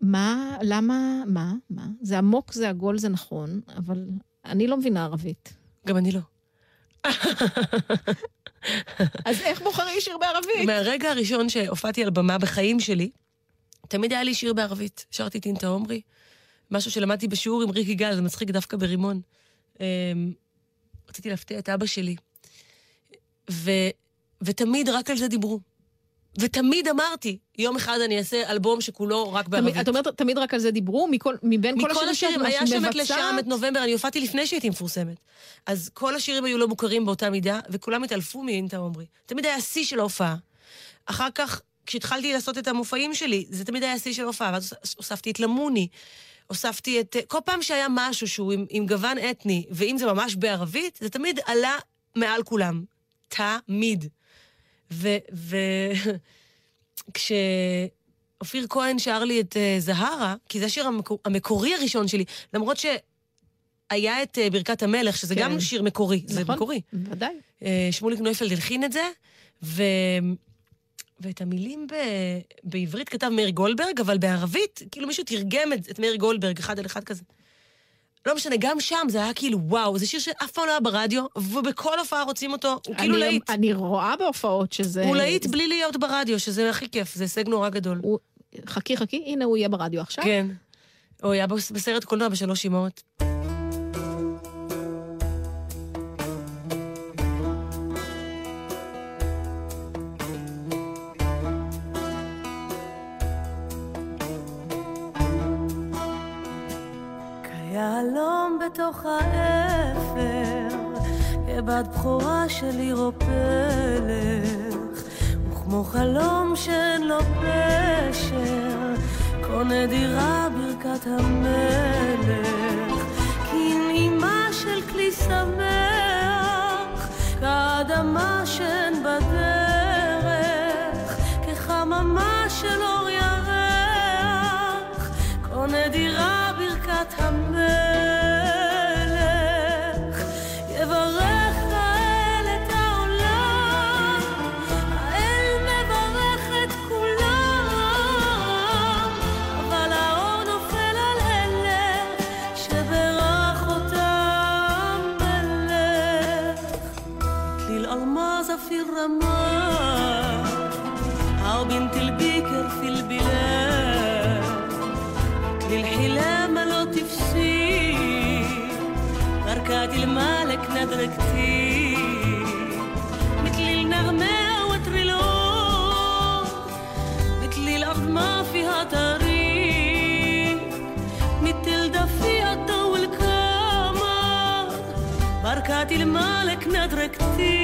מה, 0.00 0.58
למה, 0.62 1.22
מה, 1.26 1.52
מה? 1.70 1.86
זה 2.02 2.18
עמוק, 2.18 2.52
זה 2.52 2.68
עגול, 2.68 2.98
זה 2.98 3.08
נכון, 3.08 3.60
אבל 3.76 4.08
אני 4.44 4.66
לא 4.66 4.76
מבינה 4.76 5.04
ערבית. 5.04 5.54
גם 5.86 5.96
אני 5.96 6.12
לא. 6.12 6.20
אז 9.24 9.40
איך 9.40 9.62
בוחרים 9.62 10.00
שיר 10.00 10.18
בערבית? 10.18 10.66
מהרגע 10.66 11.10
הראשון 11.10 11.48
שהופעתי 11.48 12.04
על 12.04 12.10
במה 12.10 12.38
בחיים 12.38 12.80
שלי, 12.80 13.10
תמיד 13.88 14.12
היה 14.12 14.22
לי 14.22 14.34
שיר 14.34 14.52
בערבית. 14.52 15.06
שרתי 15.10 15.40
טינטה 15.40 15.66
עומרי, 15.66 16.00
משהו 16.70 16.90
שלמדתי 16.90 17.28
בשיעור 17.28 17.62
עם 17.62 17.70
ריק 17.70 17.88
יגאל, 17.88 18.14
זה 18.14 18.22
מצחיק 18.22 18.50
דווקא 18.50 18.76
ברימון. 18.76 19.20
אמ, 19.80 19.84
רציתי 21.08 21.30
להפתיע 21.30 21.58
את 21.58 21.68
אבא 21.68 21.86
שלי. 21.86 22.16
ו, 23.50 23.70
ותמיד 24.42 24.88
רק 24.88 25.10
על 25.10 25.16
זה 25.16 25.28
דיברו. 25.28 25.60
ותמיד 26.38 26.88
אמרתי, 26.88 27.38
יום 27.58 27.76
אחד 27.76 27.98
אני 28.00 28.18
אעשה 28.18 28.50
אלבום 28.50 28.80
שכולו 28.80 29.32
רק 29.32 29.48
בערבית. 29.48 29.76
את 29.80 29.88
אומרת, 29.88 30.06
תמיד 30.06 30.38
רק 30.38 30.54
על 30.54 30.60
זה 30.60 30.70
דיברו? 30.70 31.08
מכל, 31.10 31.34
מבין 31.42 31.80
כל 31.80 31.90
מכל 31.90 32.08
השירים 32.08 32.14
שאת 32.14 32.46
השירים, 32.46 32.46
היה 32.46 32.66
שם 32.66 32.84
את 32.88 32.94
לשם, 32.94 33.14
מבצעת? 33.14 33.38
את 33.38 33.46
נובמבר, 33.46 33.84
אני 33.84 33.92
הופעתי 33.92 34.20
לפני 34.20 34.46
שהייתי 34.46 34.70
מפורסמת. 34.70 35.16
אז 35.66 35.90
כל 35.94 36.14
השירים 36.14 36.44
היו 36.44 36.58
לא 36.58 36.68
מוכרים 36.68 37.04
באותה 37.04 37.30
מידה, 37.30 37.60
וכולם 37.70 38.04
התעלפו 38.04 38.42
מאינטה 38.42 38.76
עומרי. 38.76 39.06
תמיד 39.26 39.44
היה 39.44 39.54
השיא 39.56 39.84
של 39.84 39.98
ההופעה. 39.98 40.36
אחר 41.06 41.28
כך, 41.34 41.60
כשהתחלתי 41.86 42.32
לעשות 42.32 42.58
את 42.58 42.68
המופעים 42.68 43.14
שלי, 43.14 43.46
זה 43.50 43.64
תמיד 43.64 43.82
היה 43.82 43.92
השיא 43.92 44.12
של 44.12 44.24
ההופעה, 44.24 44.50
ואז 44.52 44.74
הוספתי 44.96 45.30
את 45.30 45.40
למוני, 45.40 45.88
הוספתי 46.46 47.00
את... 47.00 47.16
כל 47.28 47.38
פעם 47.44 47.62
שהיה 47.62 47.86
משהו 47.90 48.28
שהוא 48.28 48.52
עם, 48.52 48.66
עם 48.70 48.86
גוון 48.86 49.18
אתני, 49.30 49.64
ואם 49.70 49.98
זה 49.98 50.06
ממש 50.06 50.34
בערבית, 50.34 50.98
זה 51.02 51.10
תמיד 51.10 51.40
עלה 51.46 51.78
מעל 52.16 52.42
כולם. 52.42 52.93
תמיד. 53.28 54.08
ו... 54.90 55.08
ו... 55.32 55.56
כשאופיר 57.14 58.66
כהן 58.68 58.98
שר 58.98 59.24
לי 59.24 59.40
את 59.40 59.52
uh, 59.52 59.80
זהרה, 59.80 60.34
כי 60.48 60.60
זה 60.60 60.66
השיר 60.66 60.86
המקור, 60.86 61.18
המקורי 61.24 61.74
הראשון 61.74 62.08
שלי, 62.08 62.24
למרות 62.54 62.76
שהיה 62.76 62.98
היה 63.90 64.22
את 64.22 64.38
אה, 64.38 64.50
ברכת 64.50 64.82
המלך, 64.82 65.16
שזה 65.16 65.34
כן. 65.34 65.40
גם 65.40 65.60
שיר 65.60 65.82
מקורי, 65.82 66.22
זה 66.26 66.40
נכון, 66.40 66.54
מקורי. 66.54 66.80
ודאי. 66.92 67.34
אה, 67.62 67.88
שמוליק 67.90 68.20
נויפלד 68.20 68.52
הלחין 68.52 68.84
את 68.84 68.92
זה, 68.92 69.08
ו... 69.62 69.82
ואת 71.20 71.40
המילים 71.40 71.86
ב... 71.86 71.94
בעברית 72.64 73.08
כתב 73.08 73.28
מאיר 73.28 73.50
גולדברג, 73.50 74.00
אבל 74.00 74.18
בערבית, 74.18 74.82
כאילו 74.90 75.06
מישהו 75.06 75.24
תרגם 75.24 75.72
את, 75.72 75.90
את 75.90 75.98
מאיר 75.98 76.16
גולדברג 76.16 76.58
אחד 76.58 76.78
על 76.78 76.86
אחד 76.86 77.04
כזה. 77.04 77.22
לא 78.26 78.34
משנה, 78.34 78.56
גם 78.58 78.80
שם 78.80 79.06
זה 79.08 79.22
היה 79.24 79.34
כאילו, 79.34 79.58
וואו, 79.62 79.98
זה 79.98 80.06
שיר 80.06 80.20
שאף 80.20 80.50
פעם 80.50 80.66
לא 80.66 80.70
היה 80.70 80.80
ברדיו, 80.80 81.24
ובכל 81.36 81.98
הופעה 81.98 82.22
רוצים 82.22 82.52
אותו, 82.52 82.80
הוא 82.86 82.96
כאילו 82.96 83.16
להיט. 83.16 83.50
אני 83.50 83.72
רואה 83.72 84.14
בהופעות 84.16 84.72
שזה... 84.72 85.04
הוא 85.06 85.16
להיט 85.16 85.46
בלי 85.46 85.68
להיות 85.68 85.96
ברדיו, 85.96 86.38
שזה 86.40 86.70
הכי 86.70 86.88
כיף, 86.88 87.14
זה 87.14 87.24
הישג 87.24 87.48
נורא 87.48 87.68
גדול. 87.68 88.00
הוא- 88.02 88.18
חכי, 88.66 88.96
חכי, 88.96 89.22
הנה 89.26 89.44
הוא 89.44 89.56
יהיה 89.56 89.68
ברדיו 89.68 90.00
עכשיו. 90.00 90.24
כן. 90.24 90.46
הוא 91.22 91.32
היה 91.32 91.46
בס- 91.46 91.70
בסרט 91.70 92.04
קולנוע 92.04 92.28
בשלוש 92.28 92.66
אמהות. 92.66 93.02
בתוך 108.74 109.04
האפר, 109.06 110.76
כבת 111.46 111.88
בכורה 111.88 112.48
של 112.48 112.78
עיר 112.78 112.96
או 112.96 113.12
וכמו 115.50 115.84
חלום 115.84 116.52
שאין 116.56 117.08
לו 117.08 117.18
פשר, 117.18 118.94
קונה 119.46 119.86
דירה 119.86 120.48
ברכת 120.54 121.06
המלך, 121.06 122.48
כנעימה 123.50 124.48
של 124.52 124.82
כלי 124.92 125.12
שמח, 125.12 125.73
المالك 170.02 170.70
نادر 170.74 171.06
كتير 171.06 171.98
مثل 173.44 173.60
النغمة 173.62 174.66
وتر 174.70 174.92
مثل 177.42 177.68
الأرض 177.76 178.08
ما 178.08 178.42
فيها 178.52 178.84
طريق 178.84 180.58
مثل 181.42 181.90
القمر 182.96 184.68
بركات 185.44 185.92
المالك 185.92 186.66
كتير 187.06 187.63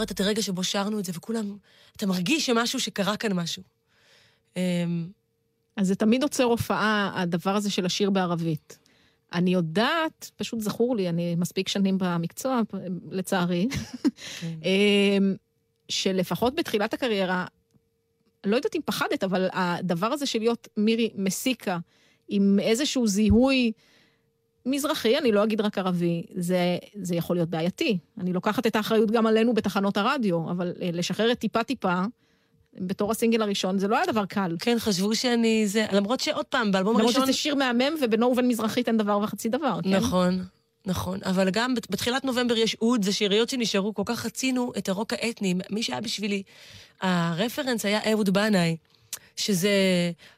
זוכרת 0.00 0.10
את 0.12 0.20
הרגע 0.20 0.42
שבו 0.42 0.64
שרנו 0.64 0.98
את 0.98 1.04
זה, 1.04 1.12
וכולם, 1.14 1.56
אתה 1.96 2.06
מרגיש 2.06 2.46
שמשהו, 2.46 2.80
שקרה 2.80 3.16
כאן 3.16 3.32
משהו. 3.32 3.62
אמ, 4.56 5.08
אז 5.76 5.86
זה 5.86 5.94
תמיד 5.94 6.22
עוצר 6.22 6.44
הופעה, 6.44 7.12
הדבר 7.14 7.56
הזה 7.56 7.70
של 7.70 7.86
השיר 7.86 8.10
בערבית. 8.10 8.78
אני 9.32 9.50
יודעת, 9.50 10.30
פשוט 10.36 10.60
זכור 10.60 10.96
לי, 10.96 11.08
אני 11.08 11.34
מספיק 11.34 11.68
שנים 11.68 11.98
במקצוע, 11.98 12.60
לצערי, 13.10 13.68
כן. 14.40 14.58
אמ, 14.68 15.34
שלפחות 15.88 16.54
בתחילת 16.54 16.94
הקריירה, 16.94 17.46
לא 18.46 18.56
יודעת 18.56 18.76
אם 18.76 18.80
פחדת, 18.84 19.24
אבל 19.24 19.48
הדבר 19.52 20.06
הזה 20.06 20.26
של 20.26 20.38
להיות 20.38 20.68
מירי 20.76 21.10
מסיקה 21.14 21.78
עם 22.28 22.58
איזשהו 22.62 23.06
זיהוי 23.06 23.72
מזרחי, 24.70 25.18
אני 25.18 25.32
לא 25.32 25.44
אגיד 25.44 25.60
רק 25.60 25.78
ערבי, 25.78 26.22
זה, 26.34 26.58
זה 27.02 27.14
יכול 27.14 27.36
להיות 27.36 27.48
בעייתי. 27.48 27.98
אני 28.20 28.32
לוקחת 28.32 28.66
את 28.66 28.76
האחריות 28.76 29.10
גם 29.10 29.26
עלינו 29.26 29.54
בתחנות 29.54 29.96
הרדיו, 29.96 30.50
אבל 30.50 30.72
אה, 30.82 30.90
לשחרר 30.92 31.32
את 31.32 31.38
טיפה-טיפה, 31.38 32.02
בתור 32.80 33.10
הסינגל 33.10 33.42
הראשון, 33.42 33.78
זה 33.78 33.88
לא 33.88 33.96
היה 33.96 34.06
דבר 34.06 34.26
קל. 34.26 34.56
כן, 34.60 34.76
חשבו 34.78 35.14
שאני 35.14 35.66
זה, 35.66 35.86
למרות 35.92 36.20
שעוד 36.20 36.46
פעם, 36.46 36.72
באלבום 36.72 36.92
למרות 36.98 37.14
הראשון... 37.14 37.22
שזה 37.24 37.32
שיר 37.32 37.54
מהמם, 37.54 37.94
ובינו 38.02 38.26
ובין 38.26 38.48
מזרחית 38.48 38.88
אין 38.88 38.96
דבר 38.96 39.18
וחצי 39.22 39.48
דבר, 39.48 39.78
כן? 39.84 39.90
נכון, 39.90 40.44
נכון. 40.86 41.18
אבל 41.24 41.50
גם 41.50 41.74
בת- 41.74 41.90
בתחילת 41.90 42.24
נובמבר 42.24 42.56
יש 42.56 42.74
אוד, 42.82 43.04
זה 43.04 43.12
שאריות 43.12 43.48
שנשארו, 43.48 43.94
כל 43.94 44.02
כך 44.06 44.26
רצינו 44.26 44.72
את 44.78 44.88
הרוק 44.88 45.12
האתני. 45.12 45.54
מי 45.70 45.82
שהיה 45.82 46.00
בשבילי, 46.00 46.42
הרפרנס 47.00 47.84
היה 47.84 48.00
אהוד 48.12 48.30
בנאי, 48.30 48.76
שזה 49.40 49.70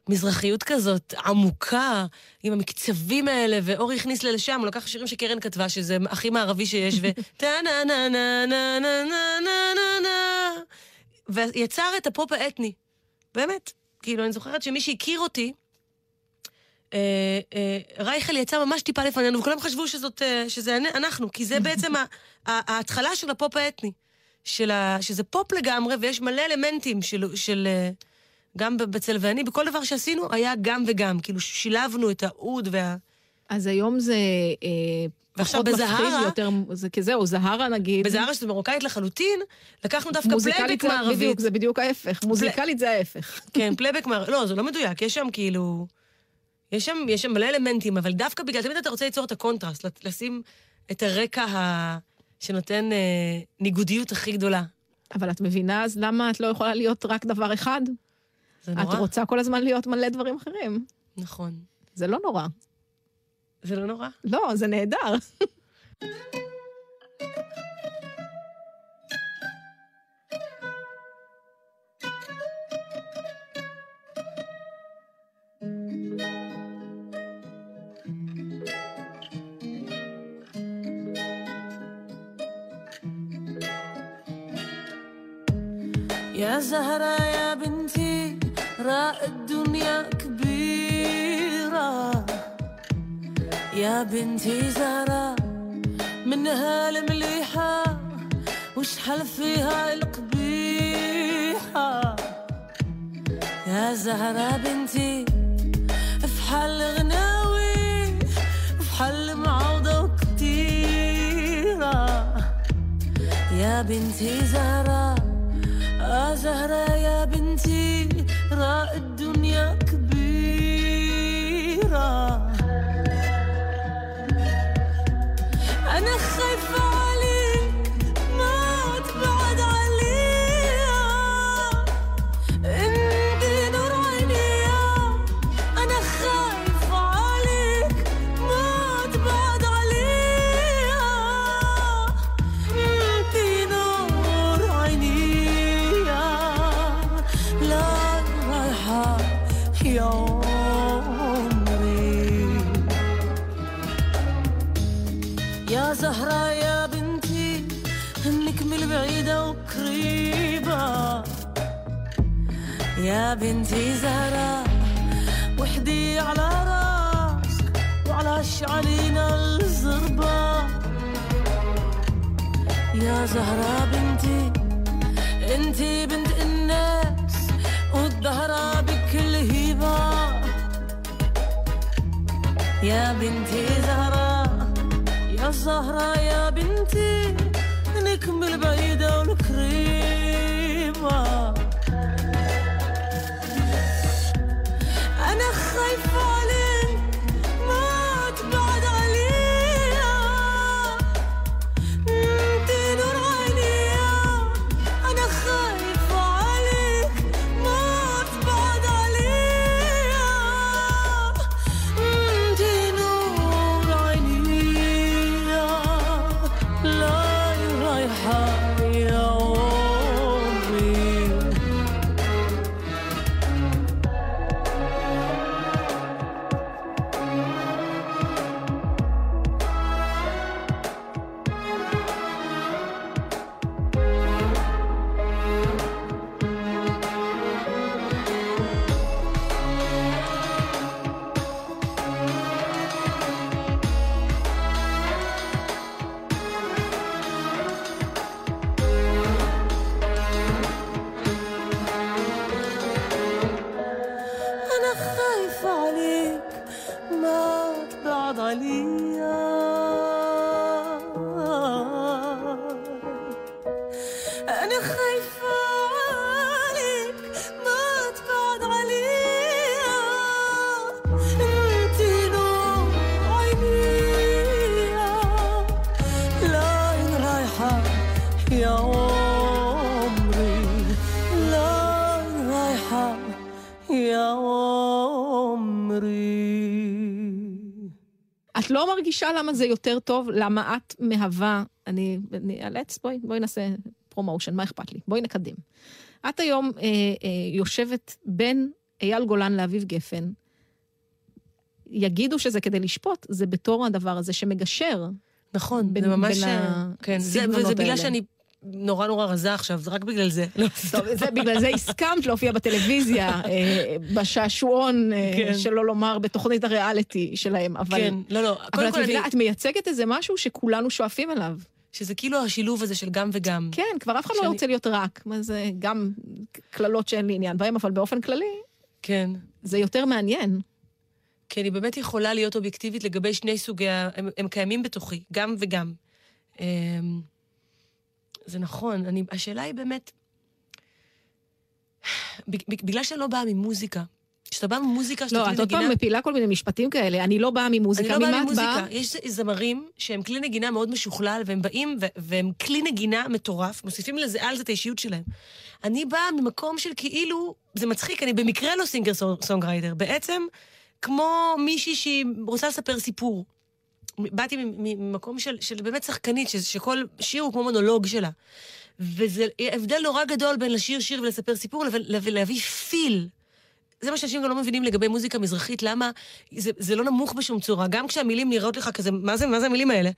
מזרחיות 0.09 0.63
כזאת 0.63 1.15
עמוקה, 1.25 2.07
עם 2.43 2.53
המקצבים 2.53 3.29
האלה, 3.29 3.59
ואורי 3.63 3.97
הכניס 3.97 4.23
לי 4.23 4.33
לשם, 4.33 4.59
הוא 4.61 4.67
לקח 4.67 4.87
שירים 4.87 5.07
שקרן 5.07 5.41
כתבה, 5.41 5.69
שזה 5.69 5.97
הכי 6.11 6.31
מערבי 6.31 6.67
שיש, 6.67 6.95
ו... 7.03 7.07
טה 7.37 7.47
נה 7.65 7.85
נה 7.85 8.09
נה 8.09 8.47
נה 8.47 8.79
נה 8.81 9.05
נה 9.05 9.75
נה 9.75 10.01
נה 10.03 10.51
ויצר 11.29 11.93
את 11.97 12.07
הפופ 12.07 12.33
האתני. 12.33 12.73
באמת. 13.35 13.73
כאילו, 14.03 14.25
אני 14.25 14.33
זוכרת 14.33 14.63
שמי 14.63 14.81
שהכיר 14.81 15.21
אותי, 15.21 15.53
אה, 16.95 16.99
אה, 17.55 17.79
רייכל 18.05 18.37
יצא 18.37 18.65
ממש 18.65 18.83
טיפה 18.83 19.05
לפנינו, 19.05 19.39
וכולם 19.41 19.61
חשבו 19.61 19.89
שזאת, 19.89 20.23
אה, 20.23 20.45
שזה 20.49 20.79
אנחנו, 20.95 21.33
כי 21.33 21.45
זה 21.45 21.61
בעצם 21.61 21.97
ה- 21.97 22.05
ה- 22.47 22.73
ההתחלה 22.73 23.17
של 23.17 23.31
הפופ 23.31 23.57
האתני. 23.57 23.93
של 24.45 24.71
ה, 24.71 24.99
שזה 25.01 25.25
פופ 25.25 25.53
לגמרי, 25.53 25.95
ויש 26.01 26.21
מלא 26.21 26.43
אלמנטים 26.43 27.03
של, 27.03 27.37
של 27.37 27.69
אה, 27.71 27.91
גם 28.59 28.77
בצל 28.77 29.17
ואני, 29.21 29.45
בכל 29.45 29.65
דבר 29.71 29.83
שעשינו 29.85 30.33
היה 30.33 30.53
גם 30.63 30.85
וגם. 30.87 31.21
כאילו, 31.21 31.41
שילבנו 31.41 32.11
את 32.11 32.23
העוד 32.23 32.69
וה... 32.73 32.97
אז 33.49 33.67
היום 33.67 34.01
זה 34.01 34.15
אה, 34.63 34.69
ועכשיו 35.37 35.65
בזהרה- 35.65 36.23
יותר, 36.25 36.49
זה 36.73 36.89
כזהו, 36.91 37.27
זהרה 37.27 37.69
נגיד. 37.69 38.07
בזהרה 38.07 38.35
שזה 38.35 38.47
מרוקאית 38.47 38.83
לחלוטין, 38.83 39.41
לקחנו 39.85 40.11
דווקא 40.13 40.29
פלייבק 40.43 40.83
זה- 40.83 40.89
מערבית. 40.89 41.17
בדיוק, 41.17 41.41
זה 41.41 41.51
בדיוק 41.51 41.79
ההפך. 41.79 42.25
מוזיקלית 42.25 42.79
זה 42.79 42.91
ההפך. 42.91 43.41
כן, 43.53 43.75
פלייבק 43.77 44.07
מערבית. 44.07 44.29
לא, 44.29 44.47
זה 44.47 44.55
לא 44.55 44.65
מדויק, 44.65 45.03
יש 45.03 45.15
שם 45.15 45.27
כאילו... 45.33 45.87
יש 46.73 46.85
שם, 46.87 46.97
יש 47.09 47.23
שם 47.23 47.33
מלא 47.33 47.47
אלמנטים, 47.47 47.97
אבל 47.99 48.13
דווקא 48.13 48.43
בגלל, 48.43 48.63
תמיד 48.63 48.77
אתה 48.77 48.91
רוצה 48.91 49.05
ליצור 49.05 49.25
את 49.25 49.33
הקונטרסט, 49.33 49.85
לשים 50.05 50.43
את 50.91 51.03
הרקע 51.03 51.43
ה... 51.43 51.99
שנותן 52.41 52.93
אה, 52.93 52.99
ניגודיות 53.61 54.13
הכי 54.13 54.33
גדולה. 54.33 54.63
אבל 55.15 55.31
את 55.31 55.41
מבינה 55.41 55.85
אז 55.85 55.97
למה 55.99 56.31
את 56.31 56.41
לא 56.41 56.47
יכולה 56.47 56.75
להיות 56.75 57.07
רק 57.07 57.27
דבר 57.27 57.55
אחד? 57.55 57.81
זה 58.63 58.73
את 58.73 58.79
נורא. 58.79 58.97
רוצה 58.99 59.27
כל 59.27 59.39
הזמן 59.39 59.63
להיות 59.63 59.87
מלא 59.87 60.09
דברים 60.09 60.37
אחרים. 60.37 60.85
נכון. 61.17 61.53
זה 61.95 62.07
לא 62.07 62.19
נורא. 62.23 62.47
זה 63.63 63.77
לא 63.77 63.87
נורא? 63.87 64.09
לא, 64.25 64.51
זה 64.55 64.67
נהדר. 64.67 65.15
يا 94.03 94.07
بنتي 94.09 94.71
زهرة 94.71 95.37
منها 96.27 96.89
المليحة. 96.89 97.83
وشحال 98.77 99.27
فيها 99.27 99.93
القبيحة؟ 99.95 101.37
يا 103.67 103.95
زهرة 103.95 104.57
بنتي 104.57 105.25
فحال 106.21 106.83
غناوي 106.99 108.19
فحال 108.81 109.37
معوضة 109.37 110.01
وكتيرة. 110.01 111.17
يا 113.53 113.83
بنتي 113.83 114.45
زهرة 114.45 115.15
آه 116.01 116.35
زهرة 116.35 116.93
يا 116.93 117.25
بنتي 117.25 118.09
راء 118.53 118.97
الدنيا 118.97 119.79
نكمل 158.73 158.89
بعيدة 158.89 159.49
وقريبة. 159.49 161.23
يا 162.99 163.35
بنتي 163.35 163.95
زهرة 163.95 164.65
وحدي 165.59 166.19
على 166.19 166.49
راسك 166.69 167.73
وعلى 168.09 168.45
شعلينا 168.45 169.35
الزربة. 169.35 170.63
يا 172.95 173.27
زهرة 173.27 173.89
بنتي 173.93 174.53
انتي 175.55 176.07
بنت 176.07 176.29
الناس 176.43 177.37
والدهرة 177.95 178.81
بكل 178.81 179.35
هيبة. 179.35 179.99
يا 182.83 183.13
بنتي 183.13 183.67
زهرة 183.87 184.43
يا 185.39 185.51
زهرة 185.51 186.19
يا 186.19 186.51
بنتي. 186.51 187.42
بالبعيدة 188.43 189.19
والكريمة 189.19 190.33
מרגישה 289.13 289.33
למה 289.39 289.55
זה 289.55 289.65
יותר 289.65 289.99
טוב? 290.01 290.31
למה 290.31 290.77
את 290.77 290.95
מהווה... 291.01 291.65
אני... 291.87 292.19
אני 292.33 292.65
אאלץ, 292.65 292.99
בואי, 293.03 293.19
בואי 293.23 293.41
נעשה 293.41 293.69
promotion, 294.09 294.55
מה 294.55 294.63
אכפת 294.63 294.93
לי? 294.93 295.01
בואי 295.09 295.21
נקדם. 295.21 295.55
את 296.29 296.41
היום 296.41 296.71
אה, 296.79 296.83
אה, 296.83 297.29
יושבת 297.53 298.17
בין 298.27 298.71
אייל 299.03 299.25
גולן 299.25 299.53
לאביב 299.53 299.85
גפן. 299.85 300.31
יגידו 301.91 302.39
שזה 302.39 302.61
כדי 302.61 302.81
לשפוט, 302.81 303.27
זה 303.29 303.47
בתור 303.47 303.87
הדבר 303.87 304.19
הזה 304.19 304.33
שמגשר. 304.33 305.09
נכון, 305.55 305.95
בין- 305.95 306.05
זה 306.05 306.17
ממש... 306.17 306.39
בין 306.39 306.49
אה, 306.49 306.87
כן, 307.03 307.19
זה, 307.19 307.45
וזה 307.49 307.75
בגלל. 307.75 307.97
שאני 307.97 308.23
נורא 308.65 309.07
נורא 309.07 309.27
רזה 309.27 309.55
עכשיו, 309.55 309.79
זה 309.79 309.91
רק 309.91 310.05
בגלל 310.05 310.29
זה. 310.29 310.47
לא, 310.57 310.67
טוב, 310.91 311.15
זה, 311.15 311.31
בגלל 311.31 311.61
זה 311.61 311.69
הסכמת 311.69 312.27
להופיע 312.27 312.53
בטלוויזיה, 312.53 313.41
אה, 313.45 313.97
בשעשועון, 314.15 315.13
אה, 315.13 315.33
כן. 315.37 315.59
שלא 315.59 315.87
לומר 315.87 316.19
בתוכנית 316.19 316.65
הריאליטי 316.65 317.37
שלהם, 317.37 317.77
אבל... 317.77 317.99
כן, 317.99 318.15
לא, 318.31 318.43
לא. 318.43 318.59
אבל 318.75 318.89
את. 318.89 318.97
מבינה, 318.97 319.27
את 319.27 319.35
מייצגת 319.35 319.89
איזה 319.89 320.07
משהו 320.07 320.37
שכולנו 320.37 320.91
שואפים 320.91 321.31
אליו. 321.31 321.57
שזה 321.93 322.15
כאילו 322.15 322.39
השילוב 322.39 322.83
הזה 322.83 322.95
של 322.95 323.11
גם 323.11 323.31
וגם. 323.33 323.69
כן, 323.73 323.83
כבר 324.01 324.19
אף 324.19 324.27
אחד 324.27 324.35
לא 324.43 324.49
רוצה 324.49 324.67
להיות 324.67 324.87
רק. 324.87 325.23
מה 325.27 325.43
זה, 325.43 325.71
גם 325.79 326.11
קללות 326.71 327.09
שאין 327.09 327.27
לי 327.27 327.35
עניין 327.35 327.57
בהן, 327.57 327.77
אבל 327.77 327.91
באופן 327.91 328.21
כללי, 328.21 328.55
כן. 329.03 329.31
זה 329.63 329.79
יותר 329.79 330.05
מעניין. 330.05 330.61
כי 331.49 331.61
אני 331.61 331.71
באמת 331.71 331.97
יכולה 331.97 332.35
להיות 332.35 332.57
אובייקטיבית 332.57 333.05
לגבי 333.05 333.35
שני 333.35 333.59
סוגי 333.59 333.89
ה... 333.89 334.09
הם, 334.17 334.29
הם 334.39 334.49
קיימים 334.49 334.83
בתוכי, 334.83 335.23
גם 335.33 335.55
וגם. 335.59 335.93
זה 338.47 338.59
נכון, 338.59 339.07
אני, 339.07 339.25
השאלה 339.31 339.63
היא 339.63 339.75
באמת... 339.75 340.11
בגלל 342.49 343.05
שאני 343.05 343.21
לא 343.21 343.27
באה 343.27 343.43
ממוזיקה, 343.47 344.03
כשאתה 344.51 344.67
בא 344.67 344.79
ממוזיקה, 344.79 345.29
שאתה 345.29 345.39
לא, 345.39 345.45
כלי 345.45 345.55
את 345.55 345.59
עוד 345.59 345.71
פעם 345.71 345.79
נגינה... 345.79 345.95
מפילה 345.95 346.23
כל 346.23 346.33
מיני 346.33 346.47
משפטים 346.47 346.91
כאלה. 346.91 347.25
אני 347.25 347.39
לא 347.39 347.51
באה 347.51 347.67
אני 347.67 347.79
ממוזיקה. 347.79 348.19
לא 348.19 348.19
באה 348.19 348.43
ממוזיקה. 348.43 348.87
יש 348.91 349.17
זמרים 349.27 349.89
שהם 349.99 350.23
כלי 350.23 350.41
נגינה 350.41 350.71
מאוד 350.71 350.91
משוכלל, 350.91 351.43
והם 351.47 351.63
באים 351.63 351.99
והם 352.17 352.53
כלי 352.67 352.83
נגינה 352.83 353.29
מטורף, 353.29 353.85
מוסיפים 353.85 354.19
לזה 354.19 354.43
על 354.43 354.57
זה 354.57 354.63
את 354.63 354.69
האישיות 354.69 354.99
שלהם. 354.99 355.23
אני 355.85 356.05
באה 356.05 356.33
ממקום 356.41 356.79
של 356.79 356.91
כאילו, 356.97 357.55
זה 357.75 357.87
מצחיק, 357.87 358.23
אני 358.23 358.33
במקרה 358.33 358.77
לא 358.77 358.85
singer 358.85 359.13
songwriter, 359.43 359.95
בעצם 359.95 360.43
כמו 361.03 361.55
מישהי 361.59 361.95
שהיא 361.97 362.25
רוצה 362.47 362.69
לספר 362.69 363.01
סיפור. 363.01 363.45
באתי 364.19 364.57
ממקום 364.59 365.39
של, 365.39 365.57
של 365.61 365.75
באמת 365.75 366.03
שחקנית, 366.03 366.49
ש- 366.49 366.57
שכל 366.57 367.03
שיר 367.21 367.43
הוא 367.43 367.53
כמו 367.53 367.63
מונולוג 367.63 368.07
שלה. 368.07 368.31
וזה 369.01 369.47
הבדל 369.73 370.01
נורא 370.03 370.25
גדול 370.25 370.57
בין 370.57 370.73
לשיר 370.73 371.01
שיר 371.01 371.23
ולספר 371.23 371.57
סיפור 371.57 371.85
לבין 371.85 372.35
להביא 372.35 372.61
פיל. 372.61 373.29
זה 374.01 374.11
מה 374.11 374.17
שאנשים 374.17 374.43
גם 374.43 374.49
לא 374.49 374.55
מבינים 374.55 374.83
לגבי 374.83 375.09
מוזיקה 375.09 375.39
מזרחית, 375.39 375.83
למה 375.83 376.11
זה, 376.57 376.71
זה 376.79 376.97
לא 376.97 377.05
נמוך 377.05 377.33
בשום 377.33 377.61
צורה. 377.61 377.89
גם 377.89 378.07
כשהמילים 378.07 378.51
נראות 378.51 378.77
לך 378.77 378.91
כזה, 378.91 379.11
מה 379.11 379.37
זה, 379.37 379.47
מה 379.47 379.61
זה 379.61 379.67
המילים 379.67 379.91
האלה? 379.91 380.11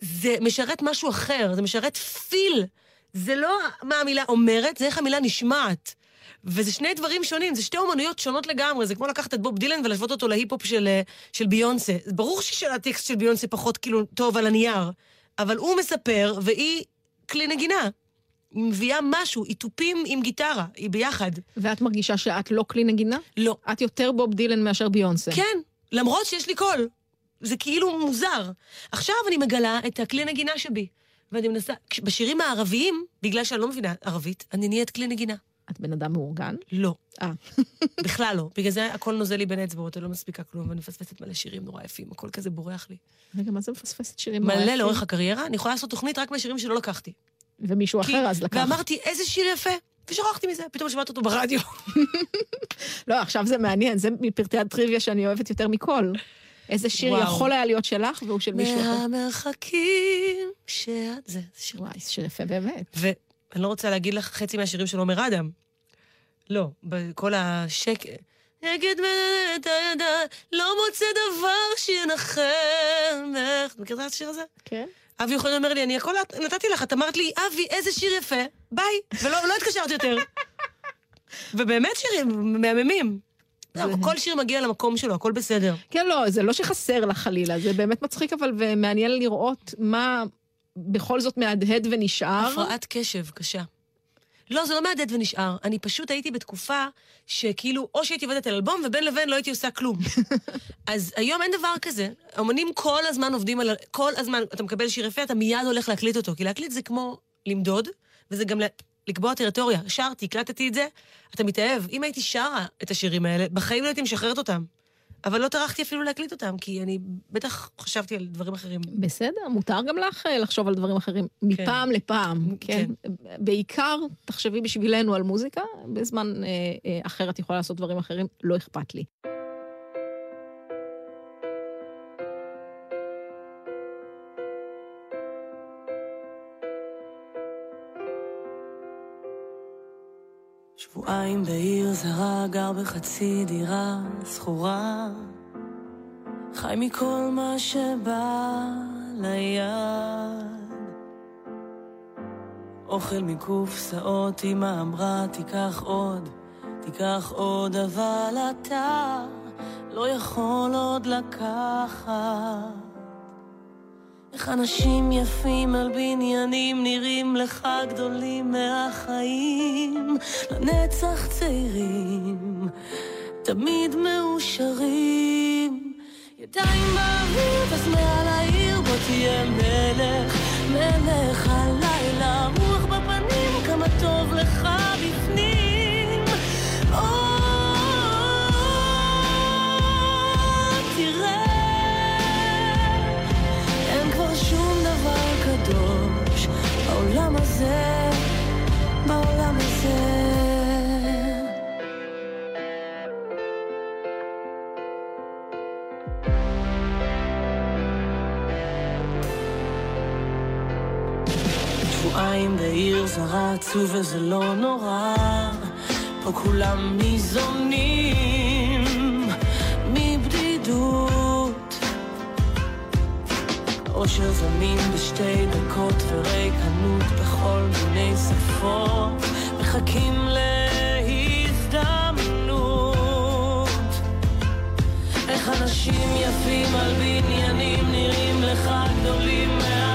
זה 0.00 0.36
משרת 0.40 0.82
משהו 0.82 1.10
אחר, 1.10 1.54
זה 1.54 1.62
משרת 1.62 1.96
פיל. 1.96 2.64
זה 3.12 3.36
לא 3.36 3.58
מה 3.82 3.94
המילה 4.00 4.24
אומרת, 4.28 4.76
זה 4.76 4.86
איך 4.86 4.98
המילה 4.98 5.20
נשמעת. 5.20 5.94
וזה 6.50 6.72
שני 6.72 6.94
דברים 6.94 7.24
שונים, 7.24 7.54
זה 7.54 7.62
שתי 7.62 7.78
אומנויות 7.78 8.18
שונות 8.18 8.46
לגמרי, 8.46 8.86
זה 8.86 8.94
כמו 8.94 9.06
לקחת 9.06 9.34
את 9.34 9.40
בוב 9.40 9.58
דילן 9.58 9.80
ולהשוות 9.84 10.10
אותו 10.10 10.28
להיפ-הופ 10.28 10.64
של, 10.64 10.86
אה, 10.86 11.02
של 11.32 11.46
ביונסה. 11.46 11.96
ברור 12.06 12.42
שהטקסט 12.42 13.06
של 13.06 13.16
ביונסה 13.16 13.46
פחות 13.46 13.76
כאילו 13.76 14.04
טוב 14.04 14.36
על 14.36 14.46
הנייר, 14.46 14.90
אבל 15.38 15.56
הוא 15.56 15.76
מספר 15.76 16.38
והיא 16.42 16.84
כלי 17.30 17.46
נגינה. 17.46 17.88
היא 18.50 18.64
מביאה 18.64 18.98
משהו, 19.02 19.44
היא 19.44 19.56
תופים 19.56 20.02
עם 20.06 20.22
גיטרה, 20.22 20.66
היא 20.76 20.90
ביחד. 20.90 21.30
ואת 21.56 21.80
מרגישה 21.80 22.16
שאת 22.16 22.50
לא 22.50 22.64
כלי 22.68 22.84
נגינה? 22.84 23.18
לא. 23.36 23.56
את 23.72 23.80
יותר 23.80 24.12
בוב 24.12 24.34
דילן 24.34 24.64
מאשר 24.64 24.88
ביונסה. 24.88 25.32
כן, 25.32 25.58
למרות 25.92 26.26
שיש 26.26 26.48
לי 26.48 26.54
קול. 26.54 26.88
זה 27.40 27.56
כאילו 27.56 27.98
מוזר. 27.98 28.50
עכשיו 28.92 29.14
אני 29.28 29.36
מגלה 29.36 29.80
את 29.86 30.00
הכלי 30.00 30.24
נגינה 30.24 30.52
שבי. 30.56 30.86
ואני 31.32 31.48
מנסה, 31.48 31.72
בשירים 32.02 32.40
הערביים, 32.40 33.04
בגלל 33.22 33.44
שאני 33.44 33.60
לא 33.60 33.68
מבינה 33.68 33.94
ערבית, 34.04 34.44
אני 34.52 34.68
נהיית 34.68 34.90
כלי 34.90 35.06
נגינה. 35.06 35.34
את 35.70 35.80
בן 35.80 35.92
אדם 35.92 36.12
מאורגן? 36.12 36.54
לא. 36.72 36.94
אה. 37.22 37.32
בכלל 38.04 38.34
לא. 38.36 38.50
בגלל 38.56 38.70
זה 38.70 38.94
הכל 38.94 39.14
נוזל 39.16 39.36
לי 39.36 39.46
בין 39.46 39.58
האצבעות, 39.58 39.96
אני 39.96 40.04
לא 40.04 40.08
מספיקה 40.10 40.42
כלום, 40.42 40.68
ואני 40.68 40.78
מפספסת 40.80 41.20
מלא 41.20 41.34
שירים 41.34 41.64
נורא 41.64 41.82
יפים, 41.84 42.08
הכל 42.12 42.30
כזה 42.30 42.50
בורח 42.50 42.86
לי. 42.90 42.96
רגע, 43.38 43.50
מה 43.50 43.60
זה 43.60 43.72
מפספסת 43.72 44.18
שירים? 44.18 44.42
נורא 44.42 44.54
מלא 44.54 44.64
יפים? 44.64 44.78
לאורך 44.78 45.02
הקריירה, 45.02 45.46
אני 45.46 45.56
יכולה 45.56 45.74
לעשות 45.74 45.90
תוכנית 45.90 46.18
רק 46.18 46.30
מהשירים 46.30 46.58
שלא 46.58 46.76
לקחתי. 46.76 47.12
ומישהו 47.60 48.02
כי- 48.02 48.12
אחר 48.12 48.26
אז 48.26 48.42
לקח. 48.42 48.60
ואמרתי, 48.60 48.98
איזה 49.04 49.24
שיר 49.24 49.46
יפה, 49.52 49.70
ושכחתי 50.10 50.46
מזה, 50.46 50.62
פתאום 50.72 50.90
שמעת 50.90 51.08
אותו 51.08 51.22
ברדיו. 51.22 51.60
לא, 53.08 53.14
עכשיו 53.14 53.46
זה 53.46 53.58
מעניין, 53.58 53.98
זה 53.98 54.08
מפרטי 54.20 54.58
הטריוויה 54.58 55.00
שאני 55.00 55.26
אוהבת 55.26 55.50
יותר 55.50 55.68
מכל. 55.68 56.12
איזה 56.68 56.88
שיר 56.90 57.12
וואו. 57.12 57.22
יכול 57.22 57.52
היה 57.52 57.64
להיות 57.64 57.84
שלך 57.84 58.22
והוא 58.26 58.40
של 58.40 58.54
מישהו 58.54 58.80
אחר. 58.80 59.06
מהמרחקים 59.06 60.48
שאת... 60.66 60.92
זה, 61.26 61.40
זה 61.56 61.62
שיר 61.64 61.80
וואי, 61.82 62.00
שיר 62.00 62.24
יפה 62.24 62.44
באמת. 62.44 62.96
ואני 62.96 63.14
לא 63.62 63.68
רוצה 63.68 63.90
להגיד 63.90 64.14
לך 64.14 64.24
חצי 64.26 64.56
מהשירים 64.56 64.86
של 64.86 64.98
עומר 64.98 65.26
אדם. 65.26 65.50
לא, 66.50 66.68
בכל 66.84 67.34
השק... 67.34 67.98
נגד 68.62 68.94
מנהלת 68.98 69.66
הידיים, 69.66 70.28
לא 70.52 70.74
מוצא 70.86 71.04
דבר 71.12 71.76
שינחם. 71.76 73.34
את 73.66 73.78
מכירה 73.78 74.06
את 74.06 74.12
השיר 74.12 74.28
הזה? 74.28 74.42
כן? 74.64 74.86
אבי 75.20 75.34
יכול 75.34 75.54
אומר 75.54 75.74
לי, 75.74 75.82
אני 75.82 75.96
הכל 75.96 76.14
נתתי 76.44 76.66
לך, 76.72 76.82
את 76.82 76.92
אמרת 76.92 77.16
לי, 77.16 77.30
אבי, 77.46 77.66
איזה 77.70 77.92
שיר 77.92 78.12
יפה, 78.18 78.42
ביי. 78.72 79.00
ולא 79.22 79.48
לא 79.48 79.54
התקשרת 79.56 79.90
יותר. 79.90 80.16
ובאמת 81.54 81.96
שירים 81.96 82.60
מהממים. 82.60 83.18
לא, 83.74 83.94
כל 84.02 84.16
שיר 84.16 84.36
מגיע 84.36 84.60
למקום 84.60 84.96
שלו, 84.96 85.14
הכל 85.14 85.32
בסדר. 85.32 85.74
כן, 85.90 86.06
לא, 86.06 86.30
זה 86.30 86.42
לא 86.42 86.52
שחסר 86.52 87.04
לך 87.04 87.18
חלילה, 87.18 87.58
זה 87.58 87.72
באמת 87.72 88.02
מצחיק 88.02 88.32
אבל 88.32 88.52
ומעניין 88.58 89.18
לראות 89.18 89.74
מה 89.78 90.24
בכל 90.76 91.20
זאת 91.20 91.36
מהדהד 91.36 91.86
ונשאר. 91.90 92.48
הפרעת 92.52 92.86
קשב, 92.88 93.30
קשה. 93.30 93.62
לא, 94.50 94.66
זה 94.66 94.74
לא 94.74 94.82
מהדהד 94.82 95.12
ונשאר. 95.12 95.56
אני 95.64 95.78
פשוט 95.78 96.10
הייתי 96.10 96.30
בתקופה 96.30 96.84
שכאילו, 97.26 97.88
או 97.94 98.04
שהייתי 98.04 98.24
עובדת 98.24 98.46
על 98.46 98.54
אלבום, 98.54 98.82
ובין 98.84 99.04
לבין 99.04 99.28
לא 99.28 99.34
הייתי 99.34 99.50
עושה 99.50 99.70
כלום. 99.70 99.98
אז 100.86 101.12
היום 101.16 101.42
אין 101.42 101.50
דבר 101.58 101.74
כזה. 101.82 102.08
אמנים 102.40 102.68
כל 102.74 103.02
הזמן 103.08 103.34
עובדים 103.34 103.60
על... 103.60 103.70
כל 103.90 104.12
הזמן, 104.16 104.42
אתה 104.42 104.62
מקבל 104.62 104.88
שיר 104.88 105.06
יפה, 105.06 105.22
אתה 105.22 105.34
מיד 105.34 105.66
הולך 105.66 105.88
להקליט 105.88 106.16
אותו. 106.16 106.36
כי 106.36 106.44
להקליט 106.44 106.72
זה 106.72 106.82
כמו 106.82 107.18
למדוד, 107.46 107.88
וזה 108.30 108.44
גם 108.44 108.60
לקבוע 109.08 109.34
טריטוריה. 109.34 109.80
שרתי, 109.88 110.24
הקלטתי 110.24 110.68
את 110.68 110.74
זה, 110.74 110.86
אתה 111.34 111.44
מתאהב. 111.44 111.82
אם 111.90 112.02
הייתי 112.02 112.22
שרה 112.22 112.66
את 112.82 112.90
השירים 112.90 113.26
האלה, 113.26 113.46
בחיים 113.52 113.82
לא 113.82 113.88
הייתי 113.88 114.02
משחררת 114.02 114.38
אותם. 114.38 114.64
אבל 115.24 115.40
לא 115.40 115.48
טרחתי 115.48 115.82
אפילו 115.82 116.02
להקליט 116.02 116.32
אותם, 116.32 116.56
כי 116.60 116.82
אני 116.82 116.98
בטח 117.30 117.70
חשבתי 117.80 118.16
על 118.16 118.26
דברים 118.26 118.54
אחרים. 118.54 118.80
בסדר, 118.94 119.48
מותר 119.50 119.80
גם 119.88 119.96
לך 119.96 120.26
אה, 120.26 120.38
לחשוב 120.38 120.68
על 120.68 120.74
דברים 120.74 120.96
אחרים, 120.96 121.26
מפעם 121.42 121.90
לפעם, 121.90 122.56
כן? 122.60 122.90
בעיקר, 123.38 123.98
תחשבי 124.24 124.60
בשבילנו 124.60 125.14
על 125.14 125.22
מוזיקה, 125.22 125.62
בזמן 125.92 126.44
אה, 126.44 126.48
אה, 126.86 127.00
אחר 127.06 127.30
את 127.30 127.38
יכולה 127.38 127.58
לעשות 127.58 127.76
דברים 127.76 127.98
אחרים, 127.98 128.26
לא 128.42 128.56
אכפת 128.56 128.94
לי. 128.94 129.04
שבועיים 140.92 141.44
בעיר 141.44 141.92
זרה, 141.92 142.46
גר 142.50 142.72
בחצי 142.72 143.44
דירה 143.44 143.98
זכורה. 144.24 145.08
חי 146.54 146.74
מכל 146.76 147.28
מה 147.32 147.58
שבא 147.58 148.64
ליד. 149.14 150.68
אוכל 152.88 153.22
מקופסאות, 153.22 154.44
אמא 154.44 154.80
אמרה, 154.80 155.26
תיקח 155.32 155.82
עוד, 155.84 156.28
תיקח 156.80 157.32
עוד, 157.34 157.76
אבל 157.76 158.34
אתה 158.50 159.26
לא 159.90 160.08
יכול 160.08 160.74
עוד 160.74 161.06
לקחת. 161.06 162.87
איך 164.32 164.48
אנשים 164.48 165.12
יפים 165.12 165.74
על 165.74 165.88
בניינים 165.88 166.82
נראים 166.82 167.36
לך 167.36 167.68
גדולים 167.88 168.52
מהחיים, 168.52 170.16
לנצח 170.50 171.26
צעירים, 171.26 172.68
תמיד 173.44 173.96
מאושרים. 173.96 175.92
ידיים 176.38 176.84
באוויר, 176.94 177.64
טס 177.70 177.86
מעל 177.86 178.26
העיר, 178.28 178.80
בוא 178.80 178.96
תהיה 179.06 179.44
מלך, 179.44 180.36
מלך 180.72 181.48
הלילה, 181.50 182.48
רוח 182.58 182.77
עצוב 213.54 213.90
וזה 213.94 214.20
לא 214.20 214.54
נורא, 214.54 215.14
פה 216.24 216.32
כולם 216.32 216.98
ניזונים 216.98 218.84
מבדידות. 219.92 221.78
או 223.94 224.00
אושר 224.00 224.32
זמין 224.32 224.78
בשתי 224.94 225.46
דקות 225.46 226.02
וריקנות 226.08 227.02
בכל 227.20 227.60
מיני 227.72 228.14
שפות. 228.16 229.22
מחכים 229.60 230.28
להזדמנות. 231.58 232.08
איך 235.28 235.48
אנשים 235.62 236.16
יפים 236.16 236.74
על 236.74 236.94
בניינים 236.94 237.90
נראים 237.90 238.42
לך 238.42 238.70
גדולים 239.00 239.58
מהחיים 239.58 239.87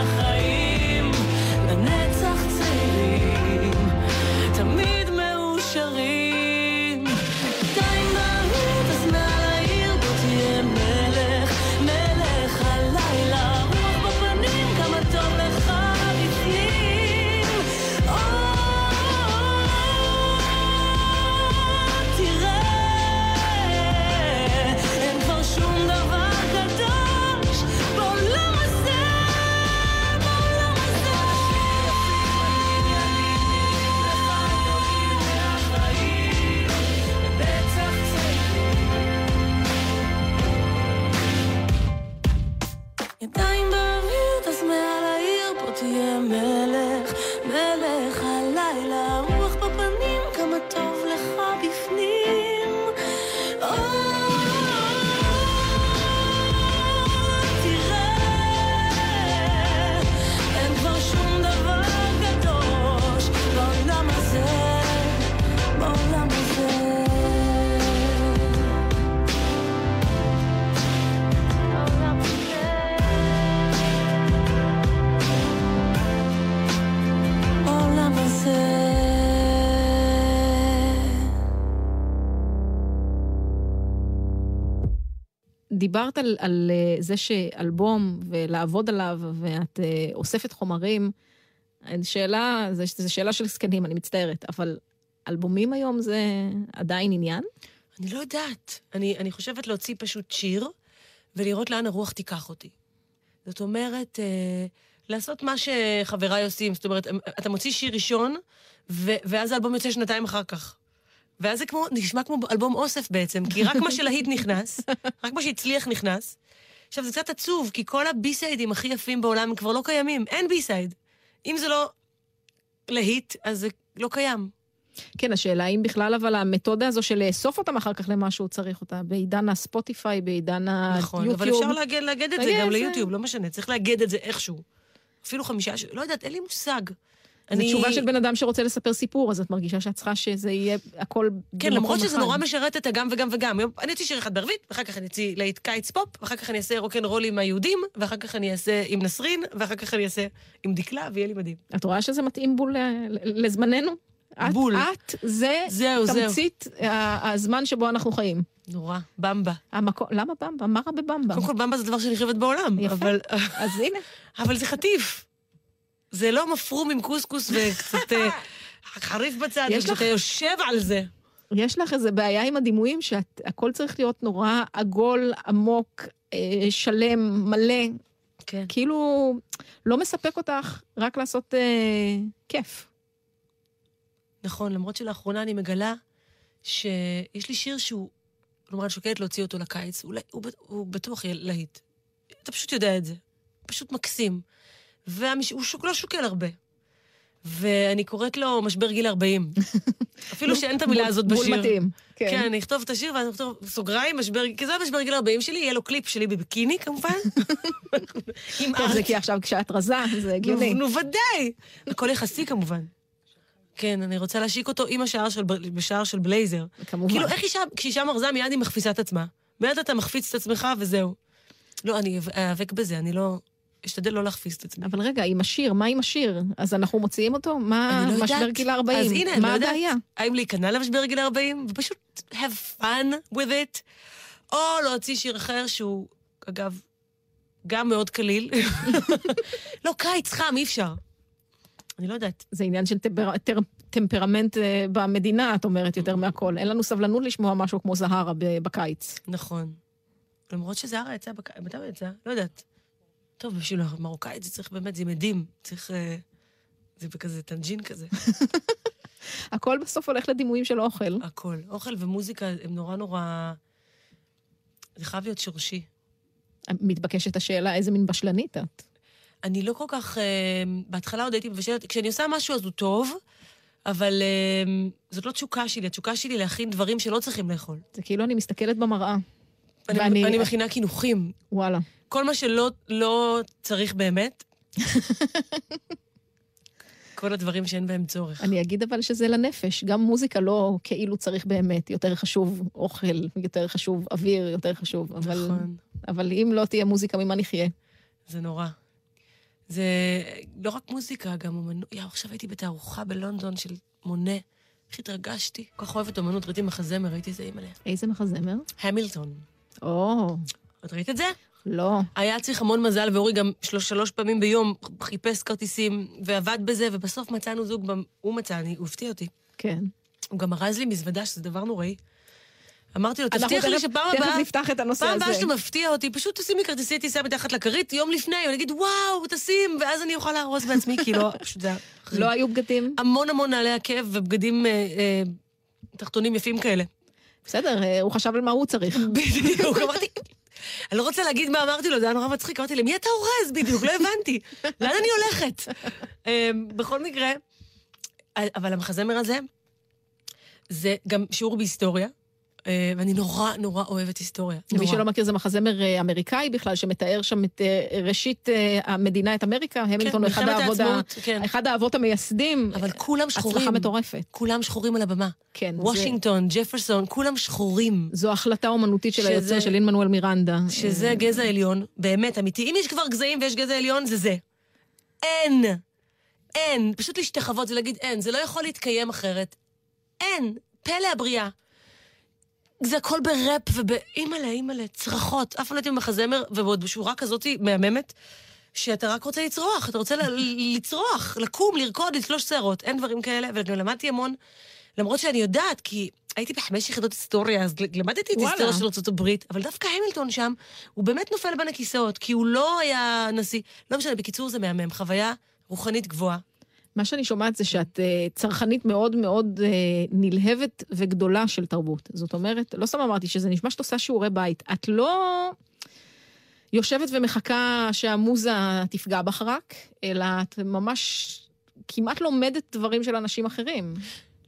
דיברת 85.94 86.18
על, 86.18 86.36
על 86.40 86.72
אה, 86.74 87.02
זה 87.02 87.18
שאלבום 87.18 88.20
ולעבוד 88.30 88.90
עליו, 88.90 89.20
ואת 89.34 89.80
אה, 89.80 90.10
אוספת 90.14 90.52
חומרים. 90.52 91.12
שאלה, 92.04 92.70
זו 92.74 93.14
שאלה 93.14 93.34
של 93.34 93.48
זקנים, 93.48 93.86
אני 93.86 93.94
מצטערת, 93.94 94.46
אבל 94.50 94.78
אלבומים 95.28 95.74
היום 95.74 96.02
זה 96.02 96.20
עדיין 96.74 97.12
עניין? 97.12 97.44
אני 98.00 98.10
לא 98.10 98.20
יודעת. 98.20 98.80
אני, 98.96 99.18
אני 99.18 99.32
חושבת 99.32 99.68
להוציא 99.68 99.96
פשוט 100.00 100.32
שיר, 100.32 100.68
ולראות 101.36 101.70
לאן 101.70 101.86
הרוח 101.86 102.12
תיקח 102.12 102.50
אותי. 102.50 102.70
זאת 103.46 103.62
אומרת, 103.62 104.20
אה, 104.20 104.66
לעשות 105.10 105.44
מה 105.44 105.54
שחבריי 105.58 106.44
עושים. 106.44 106.74
זאת 106.74 106.86
אומרת, 106.86 107.08
אתה 107.40 107.50
מוציא 107.50 107.72
שיר 107.72 107.94
ראשון, 107.94 108.36
ו, 108.90 109.12
ואז 109.24 109.52
האלבום 109.52 109.74
יוצא 109.74 109.92
שנתיים 109.92 110.24
אחר 110.24 110.44
כך. 110.44 110.76
ואז 111.40 111.60
זה 111.60 111.66
כמו, 111.66 111.86
נשמע 111.92 112.24
כמו 112.24 112.38
אלבום 112.52 112.76
אוסף 112.76 113.12
בעצם, 113.12 113.46
כי 113.46 113.64
רק 113.64 113.76
מה 113.76 113.92
שלהיט 113.98 114.28
נכנס, 114.28 114.80
רק 115.24 115.34
מה 115.34 115.42
שהצליח 115.42 115.88
נכנס. 115.88 116.38
עכשיו, 116.88 117.04
זה 117.04 117.12
קצת 117.12 117.30
עצוב, 117.30 117.72
כי 117.74 117.86
כל 117.86 118.08
הבי-סיידים 118.08 118.72
הכי 118.72 118.88
יפים 118.88 119.22
בעולם 119.22 119.50
הם 119.50 119.56
כבר 119.56 119.72
לא 119.72 119.82
קיימים. 119.84 120.26
אין 120.30 120.48
בי-סייד. 120.48 120.94
אם 121.46 121.56
זה 121.58 121.68
לא 121.68 121.90
להיט, 122.90 123.36
אז 123.44 123.60
זה 123.60 123.68
לא 123.98 124.10
קיים. 124.12 124.50
כן, 125.18 125.32
השאלה 125.32 125.66
אם 125.66 125.84
בכלל, 125.84 126.14
אבל 126.14 126.36
המתודה 126.36 126.88
הזו 126.88 127.04
של 127.04 127.24
לאסוף 127.28 127.58
אותם 127.58 127.78
אחר 127.78 127.94
כך 127.94 128.10
למשהו 128.10 128.50
צריך 128.50 128.82
אותה, 128.82 129.04
בעידן 129.04 129.50
הספוטיפיי, 129.50 130.22
בעידן 130.22 130.66
נכון, 130.98 131.24
היוטיוב. 131.24 131.42
אבל 131.42 131.52
אפשר 131.52 131.72
לאגד, 131.72 132.04
לאגד 132.04 132.34
את 132.34 132.40
זה 132.40 132.46
תגיד, 132.46 132.60
גם 132.60 132.70
ליוטיוב, 132.70 133.12
לא 133.12 133.20
משנה, 133.20 133.50
צריך 133.50 133.70
לאגד 133.70 134.02
את 134.02 134.10
זה 134.10 134.18
איכשהו. 134.18 134.62
אפילו 135.26 135.44
חמישה, 135.44 135.74
לא 135.94 136.02
יודעת, 136.02 136.24
אין 136.24 136.32
לי 136.32 136.40
מוצג. 137.52 137.56
זו 137.56 137.70
אני- 137.70 137.74
תשובה 137.74 137.94
של 137.94 138.06
בן 138.06 138.16
אדם 138.16 138.36
שרוצה 138.36 138.64
לספר 138.64 138.94
סיפור, 138.94 139.32
אז 139.32 139.40
את 139.40 139.50
מרגישה 139.50 139.82
שאת 139.82 139.96
צריכה 139.96 140.16
שזה 140.16 140.52
יהיה 140.52 140.78
הכל 140.98 141.30
כן, 141.60 141.70
במקום 141.70 141.78
למרות 141.84 142.00
שזה 142.00 142.08
אחד. 142.08 142.18
נורא 142.20 142.38
משרת 142.38 142.78
את 142.78 142.86
הגם 142.88 143.08
וגם 143.12 143.28
וגם. 143.32 143.60
אני 143.82 143.92
אוציא 143.92 144.06
שיר 144.06 144.18
אחד 144.18 144.34
בערבית, 144.34 144.58
ואחר 144.70 144.84
כך 144.84 144.98
אני 144.98 145.06
אוציא 145.06 145.36
להיט 145.38 145.58
קיץ 145.58 145.92
פופ, 145.92 146.10
ואחר 146.22 146.36
כך 146.36 146.50
אני 146.50 146.58
אעשה 146.58 146.80
רוקנרול 146.80 147.24
עם 147.26 147.38
היהודים, 147.38 147.80
ואחר 147.96 148.18
כך 148.18 148.36
אני 148.36 148.52
אעשה 148.52 148.84
עם 148.88 149.02
נסרין, 149.02 149.44
ואחר 149.54 149.76
כך 149.76 149.94
אני 149.94 150.04
אעשה 150.04 150.28
עם 150.64 150.74
דקלה, 150.74 151.08
ויהיה 151.14 151.28
לי 151.28 151.34
מדהים. 151.34 151.56
את 151.76 151.84
רואה 151.84 152.02
שזה 152.02 152.22
מתאים 152.22 152.56
בול 152.56 152.78
ל- 152.78 153.08
ל- 153.10 153.46
לזמננו? 153.46 153.92
את- 154.34 154.54
בול. 154.54 154.76
את, 154.76 155.16
זה 155.22 155.60
זהו, 155.68 156.06
זהו. 156.06 156.16
תמצית 156.28 156.68
ה- 156.82 157.32
הזמן 157.32 157.66
שבו 157.66 157.90
אנחנו 157.90 158.12
חיים. 158.12 158.42
נורא. 158.68 158.98
במבה. 159.18 159.54
המקום, 159.72 160.08
למה 160.12 160.34
במבה? 160.42 160.68
מה 160.68 160.82
רע 160.88 160.92
בבמבה? 160.92 161.34
קודם 161.36 161.48
כל, 161.48 161.54
במבה 161.54 161.78
זה 161.78 161.84
דבר 161.84 162.00
שאני 162.00 162.16
חייבת 162.18 162.36
בעולם, 162.36 162.80
יפה. 162.80 162.94
אבל... 162.96 163.20
אז 163.56 163.70
הנה, 163.80 164.00
אבל 164.44 164.58
זה 164.58 164.66
חטיף. 164.66 165.26
זה 166.14 166.32
לא 166.32 166.54
מפרום 166.54 166.92
עם 166.92 167.02
קוסקוס 167.02 167.52
וקצת 167.54 168.14
אה, 168.14 168.30
חריף 169.10 169.36
בצד, 169.36 169.68
יש 169.72 169.90
לך- 169.90 170.02
יושב 170.02 170.56
על 170.68 170.80
זה. 170.80 171.04
יש 171.56 171.80
לך 171.80 171.94
איזו 171.94 172.10
בעיה 172.14 172.44
עם 172.44 172.58
הדימויים 172.58 173.02
שהכל 173.02 173.72
צריך 173.72 174.00
להיות 174.00 174.24
נורא 174.24 174.64
עגול, 174.74 175.34
עמוק, 175.48 176.02
אה, 176.34 176.40
שלם, 176.70 177.50
מלא. 177.50 177.84
כן. 178.48 178.66
כאילו, 178.70 179.34
לא 179.86 179.98
מספק 179.98 180.38
אותך 180.38 180.82
רק 180.98 181.18
לעשות 181.18 181.54
אה, 181.54 182.18
כיף. 182.50 182.88
נכון, 184.44 184.72
למרות 184.72 184.96
שלאחרונה 184.96 185.42
אני 185.42 185.54
מגלה 185.54 185.94
שיש 186.64 187.50
לי 187.50 187.56
שיר 187.56 187.78
שהוא, 187.78 188.10
כלומר, 188.70 188.84
אני 188.84 188.90
שוקלת 188.90 189.20
להוציא 189.20 189.44
אותו 189.44 189.58
לקיץ, 189.60 190.04
הוא, 190.04 190.14
הוא, 190.32 190.44
הוא 190.58 190.88
בטוח 190.88 191.24
יהיה 191.26 191.36
להיט. 191.38 191.80
אתה 192.44 192.52
פשוט 192.52 192.72
יודע 192.72 192.98
את 192.98 193.06
זה. 193.06 193.14
פשוט 193.68 193.92
מקסים. 193.92 194.42
והוא 195.08 195.64
שוק, 195.64 195.86
לא 195.86 195.94
שוקל 195.94 196.24
הרבה. 196.24 196.48
ואני 197.46 198.04
קוראת 198.04 198.38
לו 198.38 198.62
משבר 198.62 198.92
גיל 198.92 199.08
40. 199.08 199.50
אפילו 200.34 200.56
שאין 200.56 200.78
את 200.78 200.82
המילה 200.82 201.02
בול- 201.02 201.10
הזאת 201.10 201.28
בול 201.28 201.38
בשיר. 201.38 201.58
מתאים. 201.60 201.90
כן. 202.16 202.28
כן, 202.30 202.44
אני 202.46 202.60
אכתוב 202.60 202.82
את 202.82 202.90
השיר 202.90 203.14
ואז 203.14 203.24
אני 203.26 203.32
אכתוב 203.32 203.58
סוגריים, 203.66 204.18
משבר, 204.18 204.44
כי 204.58 204.66
זה 204.66 204.76
המשבר 204.76 205.02
גיל 205.02 205.14
40 205.14 205.42
שלי, 205.42 205.60
יהיה 205.60 205.74
לו 205.74 205.82
קליפ 205.84 206.08
שלי 206.08 206.28
בביקיני 206.28 206.80
כמובן. 206.80 207.10
עם 208.60 208.72
טוב, 208.78 208.92
זה. 208.94 209.04
כי 209.04 209.16
עכשיו 209.16 209.40
כשאת 209.42 209.72
רזה, 209.72 209.96
זה 210.22 210.34
הגיוני. 210.36 210.74
נו, 210.74 210.88
ודאי. 210.94 211.52
הכל 211.88 212.10
יחסי 212.12 212.46
כמובן. 212.46 212.82
כן, 213.76 214.02
אני 214.02 214.18
רוצה 214.18 214.40
להשיק 214.40 214.68
אותו 214.68 214.86
עם 214.90 215.02
השער 215.02 215.30
של, 215.30 215.44
בשער 215.44 216.04
של 216.04 216.20
בלייזר. 216.20 216.66
כמובן. 216.88 217.10
כאילו, 217.14 217.28
איך 217.28 217.44
אישה, 217.44 217.60
כשאישה 217.76 218.04
מרזה, 218.04 218.32
מיד 218.32 218.52
היא 218.52 218.60
מחפיצה 218.60 218.90
את 218.92 219.00
עצמה. 219.00 219.26
מיד 219.62 219.80
אתה 219.80 219.94
מחפיץ 219.94 220.30
את 220.30 220.42
עצמך 220.42 220.68
וזהו. 220.80 221.16
לא, 221.86 222.00
אני 222.00 222.20
איאבק 222.38 222.72
בזה, 222.72 223.00
אני 223.00 223.14
לא... 223.14 223.38
אשתדל 223.86 224.14
לא 224.14 224.24
להחפיץ 224.24 224.56
את 224.56 224.66
עצמי. 224.66 224.86
אבל 224.86 225.02
רגע, 225.02 225.24
עם 225.24 225.42
השיר, 225.42 225.74
מה 225.74 225.86
עם 225.86 226.00
השיר? 226.00 226.44
אז 226.58 226.74
אנחנו 226.74 227.00
מוציאים 227.00 227.34
אותו? 227.34 227.60
מה 227.60 228.06
לא 228.10 228.24
משבר. 228.24 228.50
גיל 228.50 228.70
40? 228.70 229.00
אז 229.00 229.12
הנה, 229.12 229.34
אני 229.34 229.40
מה 229.40 229.48
לא 229.50 229.54
יודעת. 229.54 229.70
הבעיה? 229.70 229.94
האם 230.18 230.36
להיכנע 230.36 230.72
למשבר 230.72 231.06
גיל 231.06 231.20
40, 231.20 231.66
ופשוט 231.70 231.98
have 232.32 232.82
fun 232.82 233.36
with 233.36 233.50
it, 233.50 233.82
או 234.52 234.58
להוציא 234.84 235.16
שיר 235.16 235.36
אחר 235.38 235.68
שהוא, 235.68 236.08
אגב, 236.46 236.80
גם 237.68 237.90
מאוד 237.90 238.10
קליל. 238.10 238.50
לא, 239.86 239.94
קיץ 239.98 240.34
חם, 240.34 240.58
אי 240.58 240.64
אפשר. 240.64 240.94
אני 242.00 242.08
לא 242.08 242.14
יודעת. 242.14 242.46
זה 242.52 242.64
עניין 242.64 242.86
של 242.86 242.98
טמפר, 242.98 243.38
טר, 243.38 243.58
טמפרמנט 243.90 244.58
אה, 244.58 244.86
במדינה, 244.92 245.56
את 245.56 245.66
אומרת, 245.66 245.98
יותר 245.98 246.16
מהכל. 246.16 246.58
אין 246.58 246.68
לנו 246.68 246.84
סבלנות 246.84 247.24
לשמוע 247.24 247.54
משהו 247.54 247.82
כמו 247.82 247.96
זהרה 247.96 248.34
בקיץ. 248.38 249.20
נכון. 249.28 249.74
למרות 250.54 250.78
שזהרה 250.78 251.16
יצא 251.16 251.32
בקיץ, 251.32 251.56
מתי 251.62 251.78
הוא 251.78 251.86
יצא? 251.86 252.10
לא 252.26 252.32
יודעת. 252.32 252.64
טוב, 253.44 253.58
בשביל 253.58 253.82
המרוקאית 253.82 254.44
זה 254.44 254.52
צריך 254.52 254.72
באמת, 254.72 254.96
זה 254.96 255.06
מדים. 255.06 255.46
צריך... 255.64 255.92
אה, 255.92 256.16
זה 256.98 257.08
בכזה 257.08 257.44
טאג'ין 257.44 257.82
כזה. 257.82 258.08
הכל 259.52 259.78
בסוף 259.82 260.10
הולך 260.10 260.30
לדימויים 260.30 260.66
של 260.66 260.82
אוכל. 260.82 261.18
הכל. 261.24 261.58
אוכל 261.70 261.94
ומוזיקה 261.98 262.46
הם 262.64 262.76
נורא 262.76 262.96
נורא... 262.96 263.54
זה 264.96 265.06
חייב 265.06 265.24
להיות 265.24 265.38
שורשי. 265.38 265.82
מתבקשת 266.82 267.36
השאלה, 267.36 267.76
איזה 267.76 267.92
מין 267.92 268.06
בשלנית 268.06 268.58
את? 268.58 268.84
אני 269.44 269.62
לא 269.62 269.74
כל 269.74 269.86
כך... 269.88 270.18
אה, 270.18 270.24
בהתחלה 270.88 271.24
עוד 271.24 271.34
הייתי 271.34 271.50
מבשלת, 271.50 271.86
כשאני 271.90 272.08
עושה 272.08 272.24
משהו 272.30 272.56
אז 272.56 272.64
הוא 272.64 272.72
טוב, 272.72 273.12
אבל 273.86 274.22
אה, 274.22 274.90
זאת 275.12 275.26
לא 275.26 275.32
תשוקה 275.32 275.68
שלי, 275.70 275.88
התשוקה 275.88 276.16
שלי 276.16 276.38
להכין 276.38 276.70
דברים 276.70 277.00
שלא 277.00 277.20
צריכים 277.20 277.50
לאכול. 277.52 277.80
זה 277.94 278.02
כאילו 278.02 278.24
אני 278.24 278.36
מסתכלת 278.36 278.78
במראה. 278.78 279.16
אני, 279.90 280.00
ואני- 280.00 280.26
אני 280.26 280.38
מכינה 280.38 280.70
קינוחים. 280.70 281.32
וואלה. 281.52 281.80
כל 282.14 282.24
מה 282.24 282.34
שלא 282.34 282.72
לא 282.90 283.42
צריך 283.62 283.94
באמת. 283.94 284.44
כל 287.16 287.34
הדברים 287.34 287.68
שאין 287.68 287.88
בהם 287.88 288.06
צורך. 288.06 288.42
אני 288.42 288.62
אגיד 288.62 288.84
אבל 288.84 289.02
שזה 289.02 289.28
לנפש, 289.28 289.84
גם 289.84 290.02
מוזיקה 290.02 290.40
לא 290.40 290.78
כאילו 290.84 291.18
צריך 291.18 291.46
באמת, 291.46 291.90
יותר 291.90 292.16
חשוב 292.16 292.62
אוכל, 292.76 293.08
יותר 293.36 293.68
חשוב 293.68 294.08
אוויר, 294.12 294.48
יותר 294.48 294.74
חשוב, 294.74 295.14
אבל, 295.14 295.46
נכון. 295.46 295.76
אבל 296.08 296.32
אם 296.32 296.52
לא 296.54 296.66
תהיה 296.66 296.86
מוזיקה, 296.86 297.18
ממה 297.18 297.36
נחיה? 297.36 297.68
זה 298.28 298.42
נורא. 298.42 298.68
זה 299.68 299.84
לא 300.64 300.70
רק 300.70 300.90
מוזיקה, 300.90 301.36
גם 301.36 301.56
אומנות. 301.56 301.94
יאו, 301.94 302.06
עכשיו 302.06 302.32
הייתי 302.32 302.48
בתערוכה 302.48 303.04
בלונדון 303.04 303.58
של 303.58 303.76
מונה. 304.06 304.38
איך 304.92 305.00
התרגשתי. 305.00 305.66
כל 305.76 305.86
כך 305.86 305.96
אוהבת 305.96 306.18
אומנות, 306.18 306.46
ראיתי 306.46 306.62
מחזמר, 306.62 307.10
ראיתי 307.10 307.30
איזה 307.30 307.44
אימא'לה. 307.44 307.70
איזה 307.86 308.08
מחזמר? 308.08 308.56
המילטון. 308.82 309.34
או, 309.82 310.38
את 310.86 310.94
ראית 310.94 311.10
את 311.10 311.18
זה? 311.18 311.26
לא. 311.66 312.00
היה 312.16 312.40
צריך 312.40 312.62
המון 312.62 312.82
מזל, 312.82 313.10
ואורי 313.14 313.34
גם 313.34 313.52
שלוש, 313.62 313.90
שלוש 313.90 314.12
פעמים 314.12 314.40
ביום 314.40 314.74
חיפש 315.02 315.44
כרטיסים, 315.44 316.08
ועבד 316.24 316.58
בזה, 316.66 316.88
ובסוף 316.92 317.32
מצאנו 317.32 317.66
זוג, 317.66 317.92
הוא 318.22 318.34
מצא, 318.34 318.60
אני, 318.60 318.76
הוא 318.80 318.88
הפתיע 318.88 319.10
אותי. 319.10 319.28
כן. 319.58 319.80
הוא 320.30 320.40
גם 320.40 320.54
ארז 320.54 320.80
לי 320.80 320.86
מזוודה, 320.86 321.26
שזה 321.26 321.42
דבר 321.42 321.64
נוראי. 321.64 321.96
אמרתי 322.98 323.22
לו, 323.24 323.30
תבטיח 323.30 323.66
לי 323.66 323.78
תכף- 323.78 323.82
שפעם 323.92 324.12
תכף 324.12 324.22
הבאה... 324.24 324.40
נפתח 324.40 324.70
את 324.70 324.80
הנושא 324.80 325.06
פעם 325.06 325.16
הזה. 325.16 325.26
הבאה 325.26 325.36
שאתה 325.36 325.54
מפתיע 325.54 325.90
אותי, 325.90 326.10
פשוט 326.10 326.40
תשים 326.40 326.58
לי 326.58 326.64
כרטיסי 326.64 327.00
טיסה 327.00 327.24
מתחת 327.24 327.52
לכרית 327.52 327.94
יום 327.94 328.12
לפני, 328.12 328.36
אני 328.46 328.54
אגיד, 328.56 328.72
וואו, 328.72 329.28
תשים, 329.30 329.78
ואז 329.82 330.02
אני 330.02 330.16
אוכל 330.16 330.32
לארוז 330.32 330.66
בעצמי, 330.66 330.96
כי 331.04 331.14
לא, 331.14 331.32
פשוט 331.40 331.62
זה. 331.62 331.72
לא 332.12 332.30
היו 332.30 332.48
בגדים? 332.48 332.96
המון 332.98 333.30
המון 333.30 333.50
נעלי 333.50 333.72
עקב 333.72 334.06
ובגדים 334.06 334.66
אה, 334.66 334.72
אה, 334.72 335.24
תחתונים 335.98 336.36
יפים 336.36 336.58
כאלה. 336.60 336.84
בסדר, 337.46 337.84
אה, 337.84 338.02
הוא 338.02 338.12
חשב 338.12 338.32
על 338.36 338.42
מה 338.42 338.52
הוא 338.52 338.66
צריך. 338.66 338.98
בדיוק, 339.14 339.78
אמרתי... 339.78 340.08
אני 340.94 340.98
לא 341.00 341.04
רוצה 341.04 341.24
להגיד 341.24 341.50
מה 341.50 341.64
אמרתי 341.64 341.90
לו, 341.90 342.00
זה 342.00 342.06
היה 342.06 342.14
נורא 342.14 342.28
מצחיק. 342.28 342.60
אמרתי, 342.60 342.76
למי 342.76 342.96
אתה 342.96 343.10
אורז 343.10 343.52
בדיוק? 343.52 343.84
לא 343.84 343.92
הבנתי. 343.92 344.40
לאן 344.82 344.92
אני 345.00 345.08
הולכת? 345.18 345.74
אה, 346.28 346.52
בכל 346.68 347.04
מקרה, 347.04 347.32
אבל 348.38 348.74
המחזמר 348.74 349.18
הזה, 349.18 349.40
זה 350.70 350.96
גם 351.08 351.26
שיעור 351.32 351.58
בהיסטוריה, 351.58 352.08
ואני 352.68 353.14
נורא 353.14 353.52
נורא 353.60 353.84
אוהבת 353.88 354.18
היסטוריה. 354.18 354.60
מי 354.72 354.78
נורא. 354.80 354.92
שלא 354.92 355.06
מכיר, 355.06 355.24
זה 355.24 355.32
מחזמר 355.32 355.82
אה, 355.82 356.00
אמריקאי 356.00 356.50
בכלל, 356.50 356.76
שמתאר 356.76 357.22
שם 357.22 357.44
את 357.44 357.62
אה, 357.62 358.00
ראשית 358.04 358.50
אה, 358.50 358.80
המדינה, 358.86 359.36
את 359.36 359.44
אמריקה. 359.44 359.82
המילטון 359.82 360.24
הוא 360.24 360.28
אחד 360.32 360.48
האבות 360.50 360.80
העצמאות, 360.80 361.16
כן. 361.24 361.44
אחד 361.44 361.68
האבות 361.68 361.96
המייסדים. 361.96 362.72
אבל 362.76 362.92
כולם 362.92 363.30
שחורים. 363.30 363.58
הצלחה 363.58 363.72
מטורפת. 363.72 364.24
כולם 364.32 364.64
שחורים 364.64 364.96
על 364.96 365.02
הבמה. 365.02 365.30
כן. 365.54 365.76
זה- 365.76 365.82
וושינגטון, 365.82 366.48
ג'פרסון, 366.50 367.06
כולם 367.10 367.38
שחורים. 367.38 368.10
זו 368.14 368.32
החלטה 368.32 368.68
אומנותית 368.68 369.14
של 369.14 369.22
שזה- 369.22 369.30
היוצר 369.32 369.60
של 369.60 369.70
לין 369.70 369.86
מנואל 369.86 370.08
מירנדה. 370.08 370.60
שזה 370.70 371.10
אה, 371.10 371.16
גזע 371.16 371.44
עליון, 371.44 371.86
באמת, 371.98 372.38
אמיתי. 372.38 372.64
אם 372.64 372.76
יש 372.80 372.88
כבר 372.88 373.04
גזעים 373.10 373.40
ויש 373.42 373.56
גזע 373.56 373.78
עליון, 373.78 374.06
זה 374.06 374.18
זה. 374.18 374.36
אין. 375.24 375.64
אין. 376.56 376.94
פשוט 376.98 377.18
להשתחוות 377.18 377.72
ולהגיד 377.72 377.98
אין. 378.02 378.22
זה 378.22 378.32
לא 378.32 378.38
יכול 378.38 378.64
להתקיים 378.64 379.10
אחרת. 379.10 379.56
אין. 380.22 380.54
פלא 380.84 380.96
הבריאה. 381.14 381.50
זה 382.86 382.98
הכל 382.98 383.20
בראפ 383.24 383.62
ובאימא'לה, 383.74 384.48
אימא'לה, 384.48 384.88
צרחות. 384.88 385.56
אף 385.56 385.68
פעם 385.68 385.76
לא 385.76 385.80
הייתי 385.80 385.90
במחזמר, 385.90 386.44
ועוד 386.52 386.84
בשורה 386.84 387.16
כזאת 387.16 387.48
מהממת, 387.60 388.14
שאתה 388.74 389.14
רק 389.14 389.24
רוצה 389.24 389.46
לצרוח. 389.46 389.90
אתה 389.90 389.98
רוצה 389.98 390.16
לצרוח, 390.76 391.38
לקום, 391.38 391.76
לרקוד, 391.76 392.16
לתלוש 392.16 392.44
שערות. 392.44 392.84
אין 392.84 392.98
דברים 392.98 393.22
כאלה, 393.22 393.50
וגם 393.56 393.76
למדתי 393.76 394.10
המון, 394.10 394.34
למרות 394.98 395.20
שאני 395.20 395.38
יודעת, 395.38 395.82
כי 395.82 396.10
הייתי 396.36 396.54
בחמש 396.54 396.90
יחידות 396.90 397.12
היסטוריה, 397.12 397.64
אז 397.64 397.76
למדתי 397.96 398.22
את 398.22 398.38
וואלה. 398.38 398.66
היסטוריה 398.66 398.94
של 398.94 399.02
הברית, 399.08 399.46
אבל 399.52 399.62
דווקא 399.62 399.88
המילטון 399.98 400.32
שם, 400.32 400.54
הוא 400.94 401.06
באמת 401.06 401.32
נופל 401.32 401.56
בין 401.58 401.68
הכיסאות, 401.68 402.18
כי 402.18 402.34
הוא 402.34 402.46
לא 402.46 402.80
היה 402.80 403.30
נשיא. 403.34 403.62
לא 403.92 403.98
משנה, 403.98 404.16
בקיצור 404.16 404.50
זה 404.50 404.60
מהמם, 404.60 404.92
חוויה 404.92 405.34
רוחנית 405.70 406.08
גבוהה. 406.08 406.38
מה 406.96 407.06
שאני 407.06 407.24
שומעת 407.24 407.56
זה 407.56 407.66
שאת 407.66 408.00
אה, 408.00 408.28
צרכנית 408.36 408.86
מאוד 408.86 409.16
מאוד 409.16 409.60
אה, 409.64 409.70
נלהבת 410.12 410.84
וגדולה 410.90 411.48
של 411.48 411.66
תרבות. 411.66 412.10
זאת 412.14 412.34
אומרת, 412.34 412.76
לא 412.78 412.86
סתם 412.86 413.00
אמרתי 413.00 413.28
שזה 413.28 413.50
נשמע 413.50 413.70
שאת 413.70 413.80
עושה 413.80 414.00
שיעורי 414.00 414.30
בית. 414.30 414.64
את 414.74 414.88
לא 414.88 415.50
יושבת 416.74 417.10
ומחכה 417.12 417.90
שהמוזה 417.92 418.52
תפגע 418.90 419.22
בך 419.22 419.42
רק, 419.42 419.74
אלא 420.04 420.26
את 420.42 420.60
ממש 420.60 421.40
כמעט 421.88 422.22
לומדת 422.22 422.64
דברים 422.72 423.04
של 423.04 423.16
אנשים 423.16 423.46
אחרים. 423.46 423.94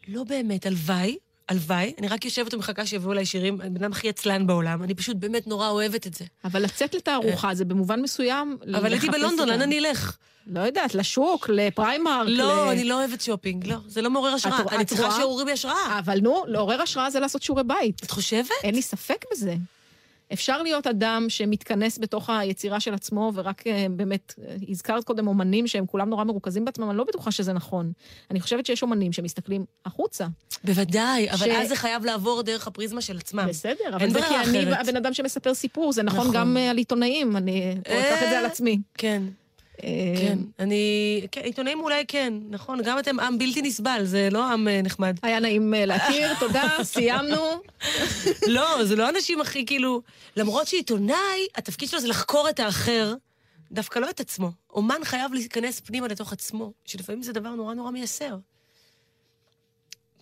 לא 0.08 0.24
באמת, 0.24 0.66
הלוואי, 0.66 1.18
הלוואי, 1.50 1.94
אני 2.00 2.08
רק 2.08 2.26
יושבת 2.26 2.54
ומחכה 2.54 2.86
שיביאו 2.86 3.12
אליי 3.12 3.26
שירים, 3.26 3.62
אני 3.62 3.70
בן 3.70 3.84
אדם 3.84 3.92
הכי 3.92 4.10
עצלן 4.10 4.48
בעולם, 4.48 4.84
אני 4.84 4.94
פשוט 4.94 5.18
באמת 5.18 5.48
נורא 5.48 5.70
אוהבת 5.70 6.08
את 6.08 6.14
זה. 6.14 6.26
אבל 6.46 6.64
לצאת 6.64 6.96
לתערוכה 6.96 7.56
זה 7.56 7.66
במובן 7.66 8.02
מסוים 8.02 8.58
אבל 8.78 8.92
הייתי 8.92 9.10
בלונדון, 9.10 9.50
לאן 9.50 9.62
אני 9.62 9.80
אלך? 9.80 10.18
לא 10.48 10.60
יודעת, 10.60 10.96
לשוק, 10.96 11.50
לפריימרק. 11.50 12.28
לא, 12.30 12.66
ל- 12.66 12.70
אני 12.70 12.84
לא 12.84 12.94
אוהבת 13.00 13.22
שופינג, 13.22 13.68
לא, 13.68 13.76
זה 13.88 14.02
לא 14.02 14.10
מעורר 14.10 14.34
השראה. 14.34 14.62
את- 14.62 14.74
אני 14.74 14.84
את 14.84 14.88
צריכה 14.88 15.06
רואה? 15.06 15.16
שיעורי 15.18 15.46
בהשראה. 15.46 16.00
אבל 16.00 16.20
נו, 16.22 16.44
לעורר 16.48 16.82
השראה 16.82 17.10
זה 17.10 17.20
לעשות 17.20 17.42
שיעורי 17.44 17.64
בית. 17.64 18.04
את 18.04 18.12
חושבת? 18.12 18.50
אין 18.64 18.76
לי 18.76 18.82
ספק 18.82 19.26
בזה. 19.32 19.56
אפשר 20.34 20.62
להיות 20.62 20.88
אדם 20.88 21.26
שמתכנס 21.30 21.98
בתוך 22.00 22.30
היצירה 22.30 22.80
של 22.80 22.94
עצמו, 22.94 23.32
ורק 23.36 23.68
אה, 23.68 23.86
באמת, 23.90 24.34
אה, 24.48 24.56
הזכרת 24.70 25.04
קודם 25.04 25.28
אומנים 25.28 25.68
שהם 25.68 25.86
כולם 25.86 26.10
נורא 26.10 26.24
מרוכזים 26.24 26.66
בעצמם, 26.66 26.90
אני 26.90 26.98
לא 26.98 27.04
בטוחה 27.04 27.32
שזה 27.32 27.54
נכון. 27.54 27.92
אני 28.32 28.40
חושבת 28.42 28.66
שיש 28.66 28.82
אומנים 28.84 29.12
שמסתכלים 29.12 29.66
החוצה. 29.86 30.26
בוודאי, 30.64 31.30
אבל 31.32 31.38
ש- 31.38 31.50
אז 31.62 31.68
זה 31.70 31.76
חייב 31.76 32.06
לעבור 32.06 32.42
דרך 32.42 32.68
הפריזמה 32.68 33.02
של 33.02 33.18
עצמם. 33.18 33.46
בסדר, 33.50 33.96
אבל 33.96 34.10
זה 34.10 34.20
כי 34.22 34.36
אני 34.36 34.44
אחרת. 34.64 34.78
הבן 34.88 34.96
אדם 34.98 35.14
שמספר 35.14 35.54
סיפור, 35.54 35.92
זה 35.94 36.04
נכון 36.04 36.20
נכון. 36.20 36.36
גם 36.36 36.58
אה, 36.58 36.70
על 36.70 36.78
עיתונאים, 36.78 37.38
אני 37.38 37.76
אקח 37.82 38.24
את 38.24 38.30
זה 38.30 38.40
על 38.40 38.46
עצמי. 38.46 38.80
כן, 38.98 39.24
כן. 39.82 40.38
אני... 40.60 41.22
כן, 41.32 41.42
עיתונאים 41.42 41.80
אולי 41.80 42.06
כן, 42.08 42.34
נכון, 42.50 42.82
גם 42.84 43.00
אתם 43.00 43.20
עם 43.20 43.38
בלתי 43.38 43.62
נסבל, 43.62 44.02
זה 44.04 44.30
לא 44.32 44.46
עם 44.52 44.68
אה, 44.68 44.82
נחמד. 44.82 45.16
היה 45.24 45.40
נעים 45.40 45.74
אה, 45.74 45.86
להכיר, 45.86 46.34
תודה, 46.40 46.70
סיימנו. 46.84 47.62
לא, 48.48 48.84
זה 48.84 48.96
לא 48.96 49.06
האנשים 49.06 49.42
הכי 49.42 49.66
כאילו... 49.66 50.02
למרות 50.38 50.68
שעיתונאי, 50.68 51.48
התפקיד 51.56 51.90
שלו 51.90 52.00
זה 52.00 52.08
לחקור 52.08 52.50
את 52.50 52.60
האחר, 52.60 53.14
דווקא 53.72 54.00
לא 54.00 54.10
את 54.10 54.20
עצמו. 54.20 54.52
אומן 54.74 55.00
חייב 55.04 55.34
להיכנס 55.34 55.80
פנימה 55.80 56.08
לתוך 56.08 56.34
עצמו, 56.34 56.74
שלפעמים 56.86 57.24
זה 57.24 57.34
דבר 57.34 57.50
נורא 57.50 57.74
נורא 57.74 57.92
מייסר. 57.92 58.36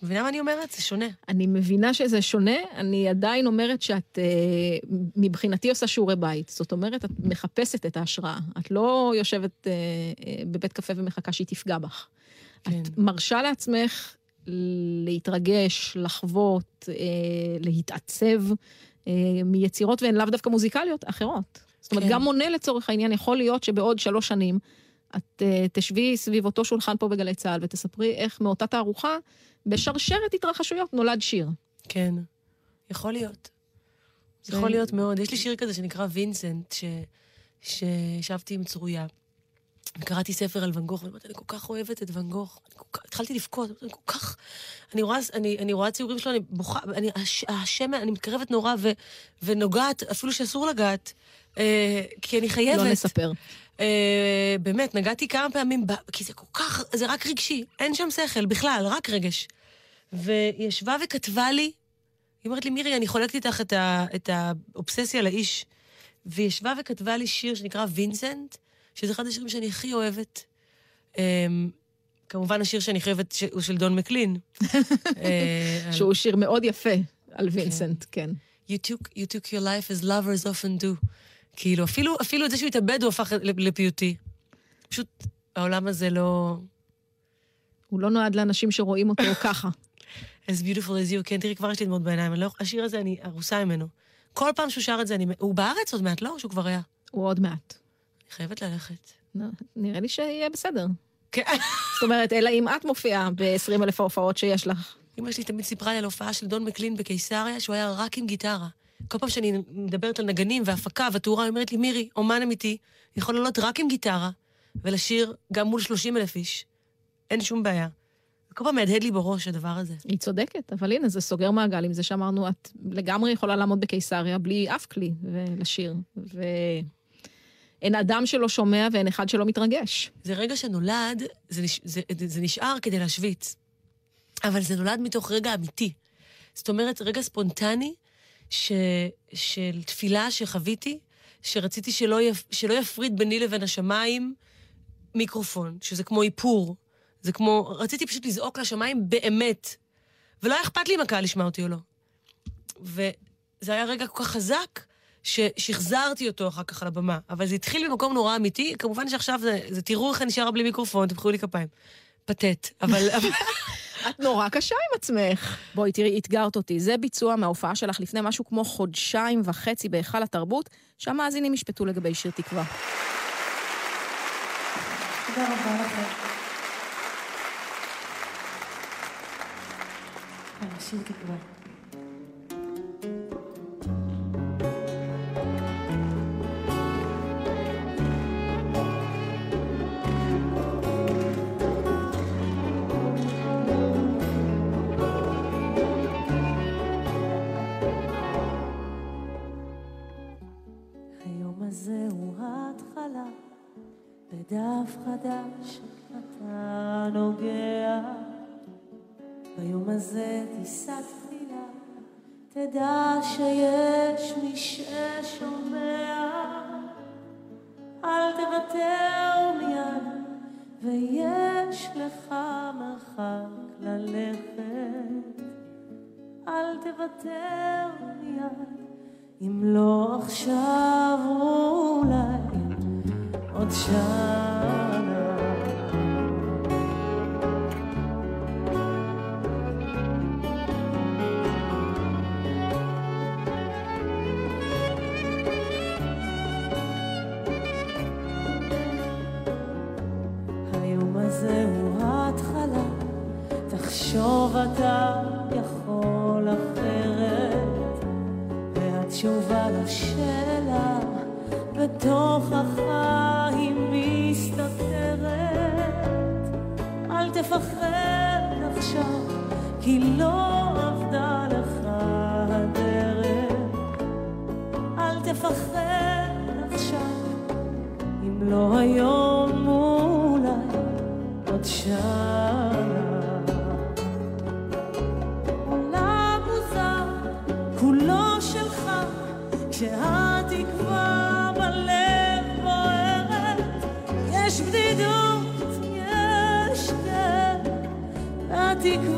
מבינה 0.04 0.24
מה 0.24 0.30
אני 0.30 0.39
אומרת? 0.39 0.72
זה 0.72 0.82
שונה. 0.82 1.06
אני 1.30 1.47
מבינה 1.47 1.93
שזה 1.93 2.22
שונה, 2.22 2.56
אני 2.76 3.10
עדיין 3.10 3.47
אומרת 3.47 3.82
שאת 3.82 4.20
אה, 4.22 4.78
מבחינתי 5.16 5.70
עושה 5.70 5.88
שיעורי 5.88 6.16
בית. 6.16 6.49
זאת 6.49 6.72
אומרת, 6.72 7.06
את 7.06 7.10
מחפשת 7.24 7.86
את 7.86 7.97
ההשראה. 7.97 8.38
את 8.60 8.72
לא 8.72 9.14
יושבת 9.18 9.68
אה, 9.68 9.72
אה, 10.28 10.43
בבית 10.45 10.74
קפה 10.74 10.93
ומחכה 10.95 11.32
שהיא 11.32 11.47
תפגע 11.47 11.78
בך. 11.78 12.08
כן. 12.64 12.82
את 12.82 12.97
מרשה 12.97 13.41
לעצמך 13.41 14.16
להתרגש, 15.06 15.93
לחוות, 15.95 16.89
אה, 16.89 16.93
להתעצב 17.60 18.43
אה, 19.08 19.14
מיצירות, 19.45 20.04
והן 20.04 20.16
לאו 20.16 20.26
דווקא 20.26 20.49
מוזיקליות, 20.49 21.10
אחרות. 21.10 21.60
זאת 21.82 21.91
אומרת, 21.91 22.04
כן. 22.04 22.10
גם 22.12 22.22
מונה 22.22 22.49
לצורך 22.49 22.89
העניין, 22.89 23.12
יכול 23.12 23.38
להיות 23.38 23.64
שבעוד 23.64 23.99
שלוש 23.99 24.28
שנים 24.28 24.60
את 25.18 25.41
אה, 25.41 25.66
תשבי 25.74 26.18
סביב 26.18 26.45
אותו 26.45 26.66
שולחן 26.66 26.97
פה 26.97 27.07
בגלי 27.07 27.36
צה"ל 27.36 27.59
ותספרי 27.64 28.14
איך 28.14 28.41
מאותה 28.41 28.68
תערוכה, 28.68 29.18
בשרשרת 29.66 30.34
התרחשויות 30.34 30.93
נולד 30.93 31.22
שיר. 31.22 31.47
כן, 31.89 32.14
יכול 32.91 33.14
להיות. 33.14 33.49
זה- 34.43 34.57
יכול 34.57 34.70
להיות 34.70 34.93
מאוד. 34.93 35.20
יש 35.20 35.32
לי 35.32 35.38
שיר 35.38 35.55
כזה 35.55 35.74
שנקרא 35.74 36.07
וינסנט, 36.11 36.72
ש... 36.74 36.84
שישבתי 37.61 38.53
עם 38.53 38.64
צרויה. 38.64 39.05
קראתי 39.99 40.34
ספר 40.34 40.64
על 40.64 40.72
ואן 40.74 40.86
גוך, 40.86 41.03
ואמרתי, 41.03 41.28
אני 41.28 41.34
כל 41.36 41.43
כך 41.47 41.70
אוהבת 41.70 42.03
את 42.03 42.07
ואן 42.14 42.30
גוך. 42.30 42.61
כך... 42.93 43.01
התחלתי 43.05 43.34
לבכות, 43.34 43.70
אני 43.84 43.91
כל 43.91 44.14
כך... 44.14 44.38
אני 44.93 45.01
רואה, 45.01 45.18
אני, 45.34 45.57
אני 45.59 45.74
רואה 45.74 45.91
ציורים 45.91 46.20
שלו, 46.20 46.32
אני 46.32 46.39
בוכה, 46.49 46.80
אני, 46.95 47.09
הש, 47.16 47.45
השמן, 47.47 47.93
אני 47.93 48.11
מתקרבת 48.11 48.51
נורא 48.51 48.74
ו, 48.80 48.91
ונוגעת, 49.43 50.03
אפילו 50.03 50.34
שאסור 50.34 50.68
לגעת, 50.68 51.14
אה, 51.57 52.01
כי 52.22 52.39
אני 52.39 52.49
חייבת. 52.49 52.78
לא 52.84 52.91
נספר. 52.91 53.32
אה, 53.84 54.55
באמת, 54.61 54.95
נגעתי 54.95 55.27
כמה 55.27 55.47
פעמים, 55.49 55.88
ב... 55.88 55.93
כי 56.11 56.23
זה 56.23 56.34
כל 56.34 56.45
כך, 56.53 56.84
זה 56.93 57.05
רק 57.13 57.27
רגשי, 57.27 57.63
אין 57.79 57.95
שם 57.95 58.07
שכל 58.11 58.45
בכלל, 58.45 58.86
רק 58.89 59.09
רגש. 59.09 59.47
והיא 60.13 60.67
ישבה 60.67 60.95
וכתבה 61.03 61.51
לי, 61.51 61.71
היא 62.43 62.49
אומרת 62.49 62.65
לי, 62.65 62.71
מירי, 62.71 62.97
אני 62.97 63.07
חולקת 63.07 63.36
איתך 63.36 63.61
את, 63.61 63.73
ה... 63.73 64.05
את 64.15 64.29
האובססיה 64.34 65.21
לאיש. 65.21 65.65
והיא 66.25 66.47
ישבה 66.47 66.73
וכתבה 66.79 67.17
לי 67.17 67.27
שיר 67.27 67.55
שנקרא 67.55 67.86
וינסנט, 67.89 68.55
שזה 68.95 69.11
אחד 69.11 69.27
השירים 69.27 69.49
שאני 69.49 69.67
הכי 69.67 69.93
אוהבת. 69.93 70.43
אה, 71.17 71.47
כמובן, 72.29 72.61
השיר 72.61 72.79
שאני 72.79 72.97
הכי 72.97 73.09
אוהבת 73.09 73.31
ש... 73.31 73.43
הוא 73.51 73.61
של 73.61 73.77
דון 73.77 73.95
מקלין. 73.95 74.38
אה, 75.23 75.89
שהוא 75.91 76.13
שיר 76.13 76.36
מאוד 76.36 76.65
יפה 76.65 76.93
על 77.31 77.49
וינסנט, 77.51 78.05
כן. 78.11 78.29
you 78.69 78.73
took, 78.88 79.19
you 79.19 79.25
took 79.25 79.47
your 79.47 79.61
life 79.61 79.91
as 79.91 80.03
lovers 80.03 80.45
often 80.45 80.84
do. 80.84 81.07
כאילו, 81.56 81.84
אפילו, 81.84 82.16
אפילו 82.22 82.45
את 82.45 82.51
זה 82.51 82.58
שהוא 82.58 82.68
התאבד 82.68 83.04
הוא 83.04 83.10
הפך 83.10 83.34
לפיוטי. 83.41 84.16
פשוט, 84.89 85.08
העולם 85.56 85.88
הזה 85.88 86.10
לא... 86.10 86.58
הוא 87.89 87.99
לא 87.99 88.10
נועד 88.10 88.36
לאנשים 88.36 88.72
שרואים 88.72 89.10
אותו 89.10 89.24
ככה. 89.41 89.70
as 90.49 90.54
beautiful 90.54 90.89
as 90.89 91.12
you, 91.12 91.24
כן, 91.24 91.39
תראי, 91.39 91.56
כבר 91.56 91.72
יש 91.72 91.80
לי 91.80 91.86
דמעות 91.86 92.04
בעיניים. 92.04 92.34
לא, 92.34 92.49
השיר 92.60 92.84
הזה, 92.84 92.99
אני 92.99 93.18
ארוסה 93.26 93.66
ממנו. 93.66 93.88
כל 94.34 94.49
פעם 94.56 94.70
שהוא 94.70 94.82
שר 94.82 94.97
את 95.01 95.08
זה, 95.08 95.16
אני... 95.16 95.26
הוא 95.39 95.56
בארץ 95.56 95.93
עוד 95.93 96.01
מעט, 96.01 96.22
לא? 96.22 96.36
שהוא 96.39 96.51
כבר 96.51 96.68
היה. 96.68 96.82
הוא 97.12 97.26
עוד 97.26 97.39
מעט. 97.39 97.74
אני 98.24 98.32
חייבת 98.32 98.62
ללכת. 98.62 99.12
נראה 99.76 99.99
לי 99.99 100.08
שיהיה 100.08 100.49
בסדר. 100.49 100.88
כן. 101.32 101.43
זאת 101.93 102.04
אומרת, 102.04 102.34
אלא 102.34 102.49
אם 102.49 102.68
את 102.68 102.86
מופיעה 102.86 103.30
ב-20 103.36 103.84
אלף 103.84 103.99
ההופעות 103.99 104.38
שיש 104.38 104.68
לך. 104.68 104.95
אמא 105.20 105.32
שלי 105.32 105.43
תמיד 105.43 105.66
סיפרה 105.66 105.91
לי 105.91 105.97
על 105.97 106.06
הופעה 106.06 106.34
של 106.34 106.47
דון 106.47 106.64
מקלין 106.64 106.97
בקיסריה, 106.97 107.60
שהוא 107.60 107.74
היה 107.74 107.91
רק 107.91 108.18
עם 108.18 108.26
גיטרה. 108.26 108.68
כל 109.08 109.18
פעם 109.18 109.30
שאני 109.30 109.64
מדברת 109.72 110.20
על 110.20 110.26
נגנים 110.26 110.64
והפקה 110.66 111.08
ותאורה, 111.14 111.43
היא 111.43 111.49
אומרת 111.49 111.72
לי, 111.72 111.78
מירי, 111.78 112.10
אומן 112.16 112.41
אמיתי, 112.41 112.78
יכול 113.16 113.36
לעלות 113.36 113.60
רק 113.60 113.80
עם 113.80 113.88
גיטרה 113.88 114.30
ולשיר 114.84 115.34
גם 115.54 115.68
מול 115.68 115.82
30 115.82 116.18
אלף 116.18 116.36
איש. 116.36 116.66
אין 117.32 117.41
שום 117.41 117.64
בעיה. 117.64 117.88
כל 118.54 118.64
פעם 118.64 118.76
מהדהד 118.76 119.04
לי 119.04 119.12
בראש 119.12 119.47
הדבר 119.47 119.68
הזה. 119.68 119.93
היא 120.08 120.18
צודקת, 120.18 120.74
אבל 120.74 120.91
הנה, 120.91 121.10
זה 121.10 121.22
סוגר 121.22 121.51
מעגל 121.51 121.86
עם 121.86 121.93
זה 121.93 122.04
שאמרנו, 122.04 122.49
את 122.49 122.70
לגמרי 122.91 123.32
יכולה 123.32 123.56
לעמוד 123.56 123.80
בקיסריה 123.80 124.38
בלי 124.38 124.76
אף 124.76 124.86
כלי 124.86 125.14
ולשיר. 125.24 125.95
ואין 126.18 127.95
אדם 127.95 128.26
שלא 128.26 128.49
שומע 128.49 128.88
ואין 128.93 129.08
אחד 129.08 129.30
שלא 129.30 129.45
מתרגש. 129.45 130.12
זה 130.24 130.34
רגע 130.34 130.56
שנולד, 130.56 131.24
זה, 131.49 131.62
נש... 131.62 131.82
זה, 131.84 132.01
זה 132.26 132.41
נשאר 132.41 132.76
כדי 132.82 132.99
להשוויץ. 132.99 133.56
אבל 134.43 134.62
זה 134.62 134.76
נולד 134.76 134.99
מתוך 134.99 135.32
רגע 135.32 135.54
אמיתי. 135.54 135.93
זאת 136.54 136.70
אומרת, 136.70 137.01
רגע 137.01 137.22
ספונטני 137.22 137.93
ש... 138.54 138.72
של 139.34 139.84
תפילה 139.86 140.32
שחוויתי, 140.32 140.99
שרציתי 141.41 141.91
שלא, 141.91 142.22
יפ... 142.22 142.43
שלא 142.51 142.74
יפריד 142.74 143.18
ביני 143.18 143.39
לבין 143.39 143.64
השמיים 143.64 144.36
מיקרופון, 145.16 145.78
שזה 145.82 146.04
כמו 146.04 146.24
איפור. 146.24 146.76
זה 147.22 147.32
כמו, 147.32 147.68
רציתי 147.80 148.06
פשוט 148.08 148.26
לזעוק 148.26 148.60
לשמיים 148.60 149.10
באמת. 149.10 149.76
ולא 150.43 150.54
היה 150.54 150.64
אכפת 150.64 150.88
לי 150.88 150.95
אם 150.95 151.01
הקהל 151.01 151.24
ישמע 151.24 151.45
אותי 151.45 151.64
או 151.64 151.68
לא. 151.68 151.78
וזה 152.82 153.74
היה 153.74 153.86
רגע 153.86 154.08
כל 154.08 154.24
כך 154.24 154.30
חזק, 154.30 154.80
ששחזרתי 155.24 156.28
אותו 156.28 156.47
אחר 156.47 156.64
כך 156.64 156.82
על 156.82 156.88
הבמה. 156.88 157.20
אבל 157.30 157.45
זה 157.45 157.56
התחיל 157.56 157.88
במקום 157.89 158.14
נורא 158.14 158.36
אמיתי, 158.36 158.76
כמובן 158.80 159.10
שעכשיו 159.10 159.39
זה, 159.41 159.60
זה 159.70 159.82
תראו 159.82 160.12
איך 160.12 160.22
אני 160.22 160.28
נשארה 160.28 160.51
בלי 160.51 160.64
מיקרופון, 160.64 161.08
תמחאו 161.08 161.32
לי 161.32 161.39
כפיים. 161.39 161.68
פתט, 162.26 162.70
אבל... 162.82 163.10
את 164.10 164.20
נורא 164.20 164.49
קשה 164.49 164.76
עם 164.76 164.97
עצמך. 164.97 165.58
בואי, 165.76 165.91
תראי, 165.91 166.20
אתגרת 166.20 166.56
אותי. 166.56 166.80
זה 166.80 166.97
ביצוע 166.97 167.36
מההופעה 167.36 167.76
שלך 167.76 167.99
לפני 167.99 168.20
משהו 168.24 168.45
כמו 168.45 168.66
חודשיים 168.66 169.41
וחצי 169.45 169.89
בהיכל 169.89 170.24
התרבות, 170.24 170.70
שהמאזינים 170.97 171.54
ישפטו 171.54 171.86
לגבי 171.86 172.14
שיר 172.14 172.32
תקווה. 172.32 172.64
תודה 175.28 175.45
רבה 175.45 175.86
לכם. 175.86 176.34
שיר 180.80 180.99
תקווה. 181.06 181.53
בדף 205.24 205.34
חדש 205.63 205.80
אתה 206.11 207.07
נוגע, 207.13 208.01
ביום 209.57 209.89
הזה 209.89 210.45
תישא 210.57 210.95
תפילה, 211.01 211.63
תדע 212.49 213.19
שיש 213.21 214.34
מי 214.43 214.55
ששומע, 214.55 216.21
אל 218.03 218.32
תוותר 218.32 219.51
מיד, 219.59 220.24
ויש 220.82 221.89
לך 221.95 222.36
מרחק 222.80 223.47
ללכת, 223.82 225.41
אל 226.47 226.78
תוותר 226.78 227.88
מיד, 228.21 228.67
אם 229.41 229.61
לא 229.63 230.17
עכשיו 230.21 231.19
אולי 231.41 232.62
עוד 233.54 233.72
שנה. 233.72 234.43
לשאלה 259.84 260.99
בתוך 261.74 262.51
תפחד 267.34 268.41
עכשיו, 268.77 269.19
כי 269.81 269.99
לא 270.17 270.69
עבדה 270.69 271.47
לך 271.49 271.88
הדרך. 272.49 273.53
אל 274.97 275.19
תפחד 275.19 276.29
עכשיו, 276.71 276.99
אם 278.23 278.49
לא 278.51 278.77
היום 278.77 279.67
אולי 279.67 280.49
עוד 281.51 281.63
שעה. 281.63 282.62
romantic 298.84 299.12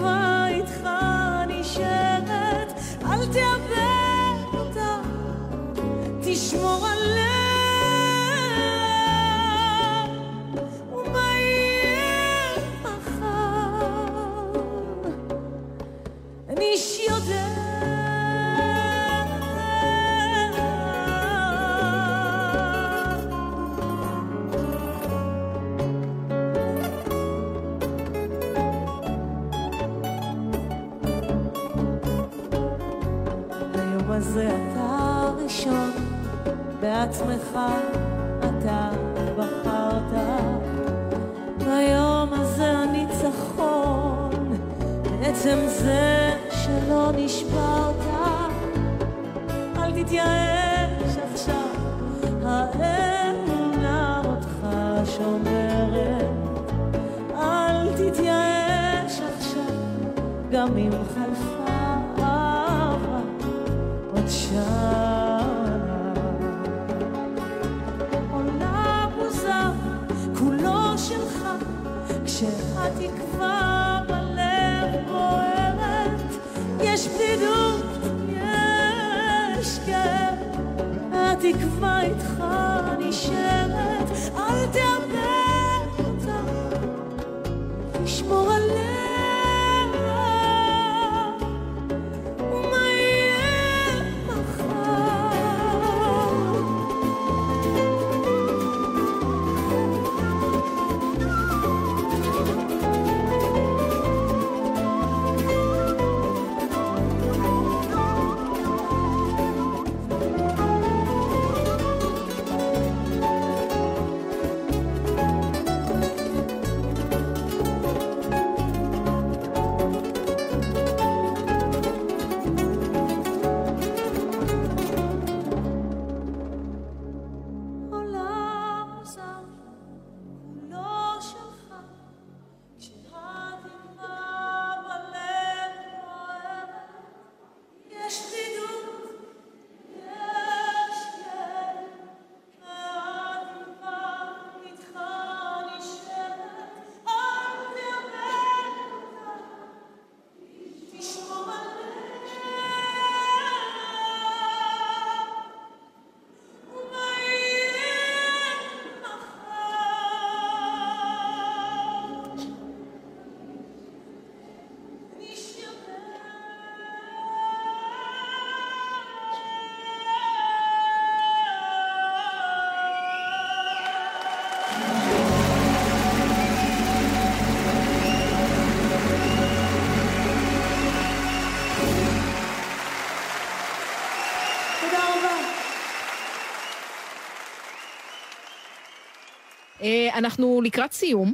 אנחנו 190.15 190.61
לקראת 190.61 190.93
סיום, 190.93 191.33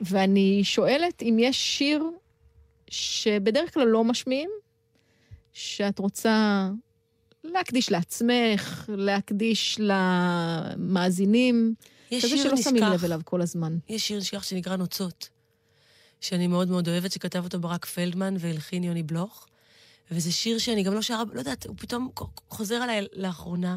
ואני 0.00 0.60
שואלת 0.64 1.22
אם 1.22 1.36
יש 1.40 1.78
שיר 1.78 2.04
שבדרך 2.90 3.74
כלל 3.74 3.86
לא 3.86 4.04
משמיעים, 4.04 4.50
שאת 5.52 5.98
רוצה 5.98 6.68
להקדיש 7.44 7.90
לעצמך, 7.90 8.84
להקדיש 8.88 9.78
למאזינים, 9.80 11.74
כזה 12.08 12.28
שלא 12.28 12.56
שמים 12.56 12.76
נשכח. 12.76 12.92
לב 12.92 13.04
אליו 13.04 13.20
כל 13.24 13.42
הזמן. 13.42 13.78
יש 13.88 14.08
שיר 14.08 14.18
נשכח 14.18 14.42
שנקרא 14.42 14.76
נוצות, 14.76 15.28
שאני 16.20 16.46
מאוד 16.46 16.68
מאוד 16.68 16.88
אוהבת, 16.88 17.12
שכתב 17.12 17.44
אותו 17.44 17.60
ברק 17.60 17.84
פלדמן 17.84 18.34
והלחין 18.38 18.84
יוני 18.84 19.02
בלוך. 19.02 19.46
וזה 20.10 20.32
שיר 20.32 20.58
שאני 20.58 20.82
גם 20.82 20.94
לא 20.94 21.02
שרה, 21.02 21.22
לא 21.32 21.38
יודעת, 21.38 21.66
הוא 21.66 21.76
פתאום 21.78 22.10
חוזר 22.48 22.74
עליי 22.74 23.06
לאחרונה. 23.12 23.76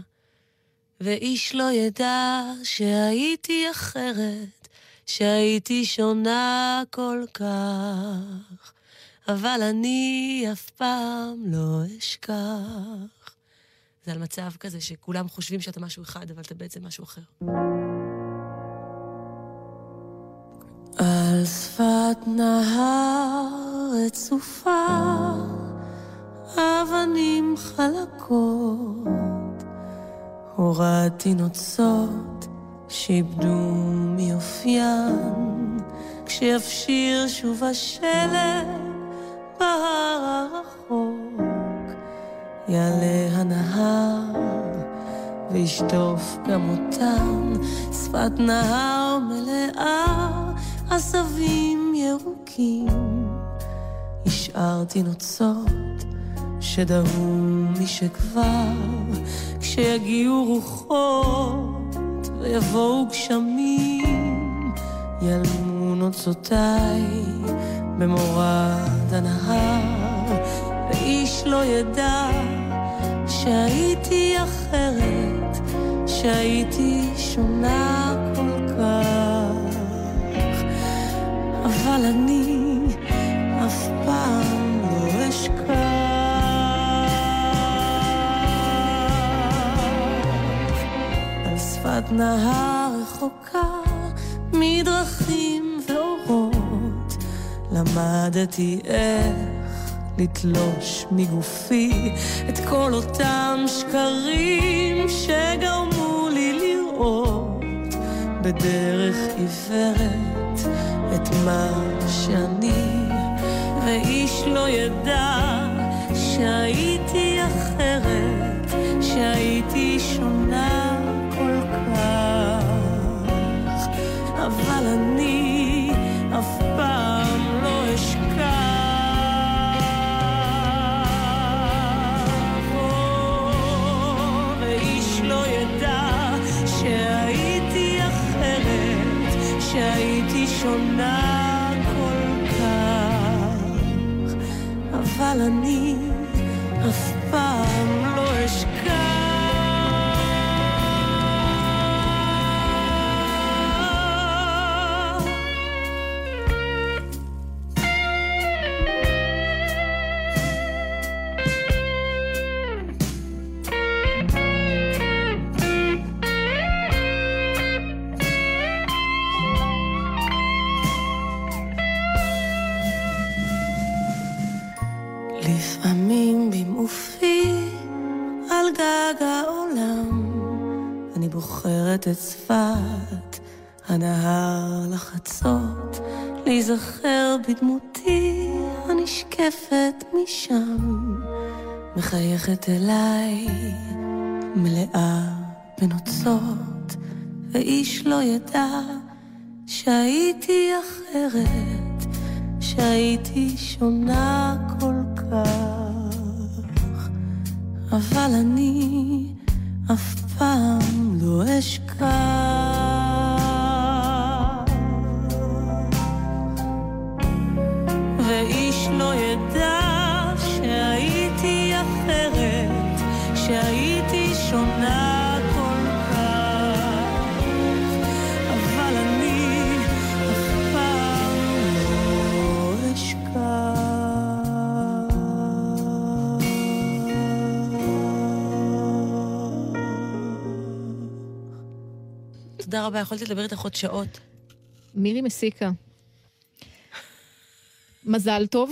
ואיש 1.04 1.56
לא 1.56 1.72
ידע 1.72 2.44
שהייתי 2.64 3.72
אחרת, 3.72 4.68
שהייתי 5.06 5.86
שונה 5.86 6.84
כל 6.90 7.24
כך, 7.34 8.74
אבל 9.28 9.60
אני 9.70 10.46
אף 10.52 10.70
פעם 10.70 11.44
לא 11.46 11.82
אשכח. 11.98 13.36
זה 14.06 14.12
על 14.12 14.18
מצב 14.18 14.52
כזה 14.60 14.82
שכולם 14.82 15.30
חושבים 15.30 15.62
שאתה 15.62 15.80
משהו 15.80 16.04
אחד, 16.04 16.32
אבל 16.32 16.42
אתה 16.42 16.56
בעצם 16.56 16.86
משהו 16.86 17.04
אחר. 17.04 17.22
על 20.98 21.46
שפת 21.46 22.28
נהר 22.28 23.48
רצופה, 24.06 24.86
אבנים 26.56 27.56
חלקות, 27.58 29.41
הורדתי 30.56 31.34
נוצות 31.34 32.48
שאיבדו 32.90 33.74
מיופיין, 34.16 35.78
כשיפשיר 36.26 37.28
שוב 37.28 37.64
השלג 37.64 38.68
בהר 39.60 40.50
הרחוק, 40.52 41.42
יעלה 42.68 43.30
הנהר 43.32 44.22
וישטוף 45.52 46.38
גם 46.50 46.70
אותן, 46.70 47.54
שפת 47.92 48.32
נהר 48.40 49.20
מלאה 49.20 50.52
עשבים 50.90 51.94
ירוקים. 51.96 53.28
השארתי 54.26 55.04
נוצות 55.04 56.06
שדהו 56.62 57.36
משכבר, 57.82 58.72
כשיגיעו 59.60 60.46
רוחות 60.46 62.30
ויבואו 62.40 63.08
גשמים, 63.10 64.74
ילמו 65.22 65.96
נוצותיי 65.96 67.02
במורד 67.98 69.12
הנהר, 69.12 70.44
ואיש 70.90 71.44
לא 71.46 71.66
ידע 71.66 72.30
שהייתי 73.28 74.36
אחרת, 74.44 75.58
שהייתי 76.08 77.10
שונה 77.18 78.16
כל 78.36 78.68
כך. 78.68 79.78
אבל 81.66 82.06
אני 82.06 82.78
אף 83.66 83.88
פעם 84.06 84.82
לא 84.82 85.30
אשכח. 85.30 85.61
שפת 91.92 92.12
נהר 92.12 92.92
מדרכים 94.54 95.80
ואורות, 95.88 97.18
למדתי 97.72 98.80
איך 98.86 99.94
לתלוש 100.18 101.06
מגופי 101.12 102.14
את 102.50 102.60
כל 102.70 102.94
אותם 102.94 103.66
שקרים 103.68 105.10
שגרמו 105.10 106.30
לי 106.34 106.54
לראות 106.54 107.96
בדרך 108.42 109.18
עיוורת 109.38 110.60
את 111.16 111.30
מה 111.46 111.70
שאני, 112.08 113.08
ואיש 113.86 114.44
לא 114.48 114.70
ידע 114.70 115.68
שהייתי 116.14 117.38
אחרת, 117.44 118.72
שהייתי 119.02 120.00
שונה 120.00 120.91
אבל 124.46 124.88
אני 124.88 125.92
אף 126.40 126.58
פעם 126.78 127.64
לא 127.64 127.96
אשכח. 127.96 128.72
לא 135.24 135.44
שהייתי 136.66 138.00
אחרת, 138.00 139.62
שהייתי 139.62 140.48
שונה 140.48 141.72
כל 141.96 142.48
כך, 142.48 144.34
אבל 144.92 145.42
אני 145.42 146.11
שפת 182.14 183.40
הנהר 183.88 184.88
לחצות, 184.90 186.00
להיזכר 186.46 187.36
בדמותי 187.48 188.50
הנשקפת 188.90 190.04
משם, 190.14 191.16
מחייכת 191.96 192.70
אליי, 192.70 193.48
מלאה 194.56 195.28
בנוצות, 195.82 196.96
ואיש 197.52 198.06
לא 198.06 198.24
ידע 198.24 198.82
שהייתי 199.68 200.70
אחרת, 200.80 202.16
שהייתי 202.60 203.58
שונה 203.58 204.58
כל 204.80 204.96
כך, 205.16 207.10
אבל 207.92 208.32
אני 208.34 209.26
אף 209.94 210.31
פעם 210.42 211.18
לא 211.22 211.44
אשכח. 211.60 212.06
ואיש 218.18 218.88
לא 218.92 219.14
ידע 219.16 219.71
תודה 242.82 242.88
רבה, 242.90 243.00
יכולתי 243.00 243.26
לדבר 243.26 243.44
איתך 243.44 243.60
עוד 243.60 243.76
שעות. 243.76 244.20
מירי 244.96 245.22
מסיקה. 245.22 245.72
מזל 248.06 248.46
טוב. 248.48 248.72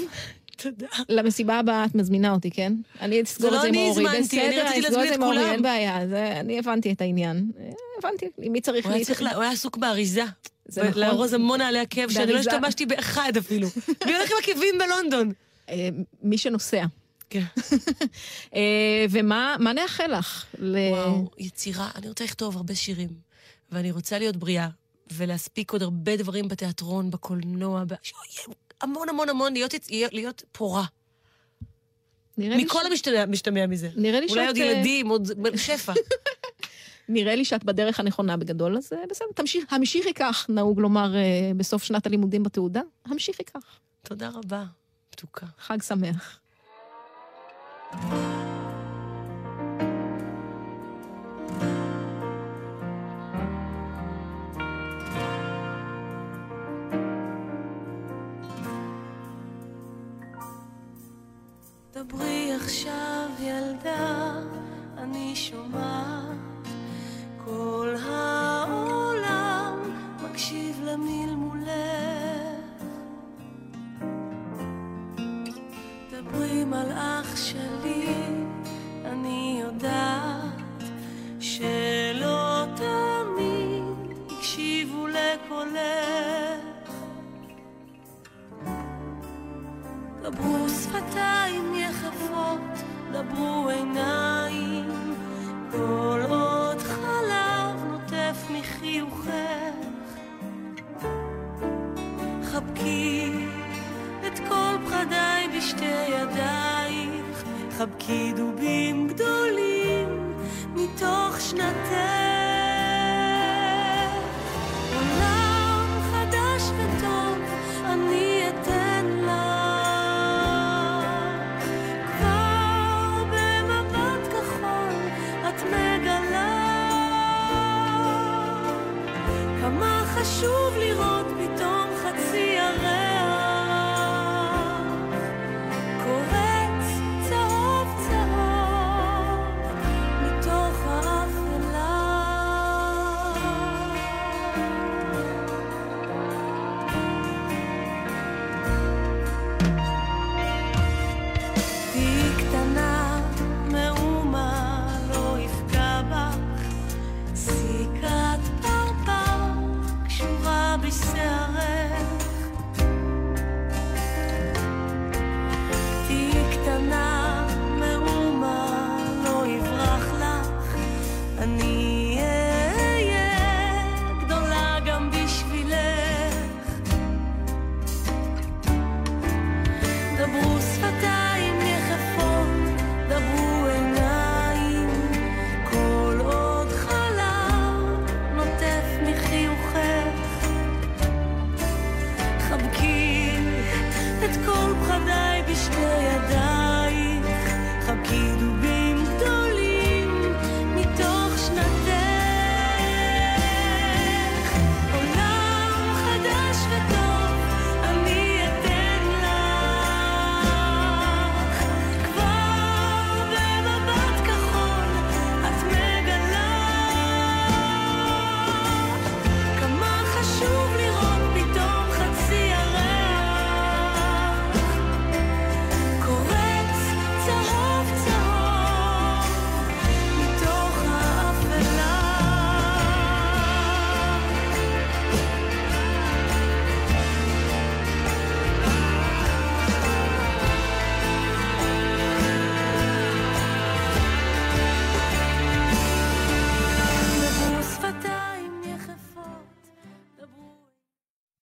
תודה. 0.57 0.87
למסיבה 1.09 1.59
הבאה 1.59 1.85
את 1.85 1.95
מזמינה 1.95 2.31
אותי, 2.31 2.51
כן? 2.51 2.73
אני 3.01 3.21
אסגור 3.21 3.41
זה 3.41 3.57
את 3.57 3.61
לא 3.61 3.61
זה 3.61 3.67
עם 3.67 3.73
אני 3.73 3.89
אורי. 3.89 3.91
הזמנתי, 4.07 4.41
אני 4.41 4.49
בסדר, 4.49 4.65
רציתי 4.67 4.79
אסגור 4.87 4.97
להזמין 5.03 5.07
זה 5.07 5.13
את 5.13 5.19
עם 5.19 5.23
אורי, 5.23 5.37
כולם. 5.37 5.51
אין 5.51 5.61
בעיה. 5.61 6.07
זה- 6.07 6.39
אני 6.39 6.59
הבנתי 6.59 6.91
את 6.91 7.01
העניין. 7.01 7.51
הבנתי, 7.99 8.25
מי 8.37 8.61
צריך 8.61 8.85
הוא. 8.85 9.03
צריך, 9.03 9.21
לה- 9.21 9.33
הוא 9.35 9.43
היה 9.43 9.51
עסוק 9.51 9.77
באריזה. 9.77 10.23
זה 10.65 10.83
נכון. 10.83 11.01
לארוז 11.01 11.33
המון 11.33 11.59
נעלי 11.61 11.79
עקב, 11.79 12.09
שאני 12.09 12.33
לא. 12.33 12.39
השתמשתי 12.39 12.85
באחד 12.85 13.31
אפילו. 13.37 13.67
מי 14.05 14.15
הולך 14.15 14.31
עם 14.31 14.37
עקבים 14.43 14.75
בלונדון? 14.79 15.31
אה, 15.69 15.89
מי 16.23 16.37
שנוסע. 16.37 16.85
כן. 17.29 17.43
אה, 18.55 19.05
ומה 19.09 19.55
מה 19.59 19.73
נאחל 19.73 20.17
לך? 20.17 20.45
וואו, 20.59 21.29
יצירה, 21.37 21.89
אני 21.95 22.09
רוצה 22.09 22.23
לכתוב 22.23 22.57
הרבה 22.57 22.75
שירים. 22.75 23.28
ואני 23.71 23.91
רוצה 23.91 24.19
להיות 24.19 24.37
בריאה, 24.37 24.67
ולהספיק 25.13 25.71
עוד 25.71 25.83
הרבה 25.83 26.17
דברים 26.17 26.47
בתיאטרון, 26.47 27.11
בקולנוע, 27.11 27.83
ב... 27.87 27.93
המון 28.81 29.09
המון 29.09 29.29
המון, 29.29 29.53
להיות, 29.53 29.73
להיות 30.11 30.43
פורה. 30.51 30.85
מכל 32.37 32.79
ש... 32.83 32.85
המשתמע, 32.85 33.21
המשתמע 33.21 33.67
מזה. 33.67 33.89
נראה 33.95 34.19
לי 34.19 34.27
אולי 34.29 34.41
שאת... 34.41 34.47
עוד 34.47 34.57
ילדים, 34.57 35.09
עוד 35.09 35.31
שפע. 35.55 35.93
נראה 37.09 37.35
לי 37.35 37.45
שאת 37.45 37.63
בדרך 37.63 37.99
הנכונה 37.99 38.37
בגדול, 38.37 38.77
אז 38.77 38.93
בסדר, 39.09 39.27
תמשיך, 39.35 39.65
המשיכי 39.69 40.13
כך, 40.13 40.45
נהוג 40.49 40.79
לומר 40.79 41.13
בסוף 41.57 41.83
שנת 41.83 42.05
הלימודים 42.05 42.43
בתעודה, 42.43 42.81
המשיכי 43.05 43.43
כך. 43.43 43.79
תודה 44.01 44.29
רבה, 44.29 44.63
מתוקה. 45.13 45.45
חג 45.59 45.81
שמח. 45.81 46.39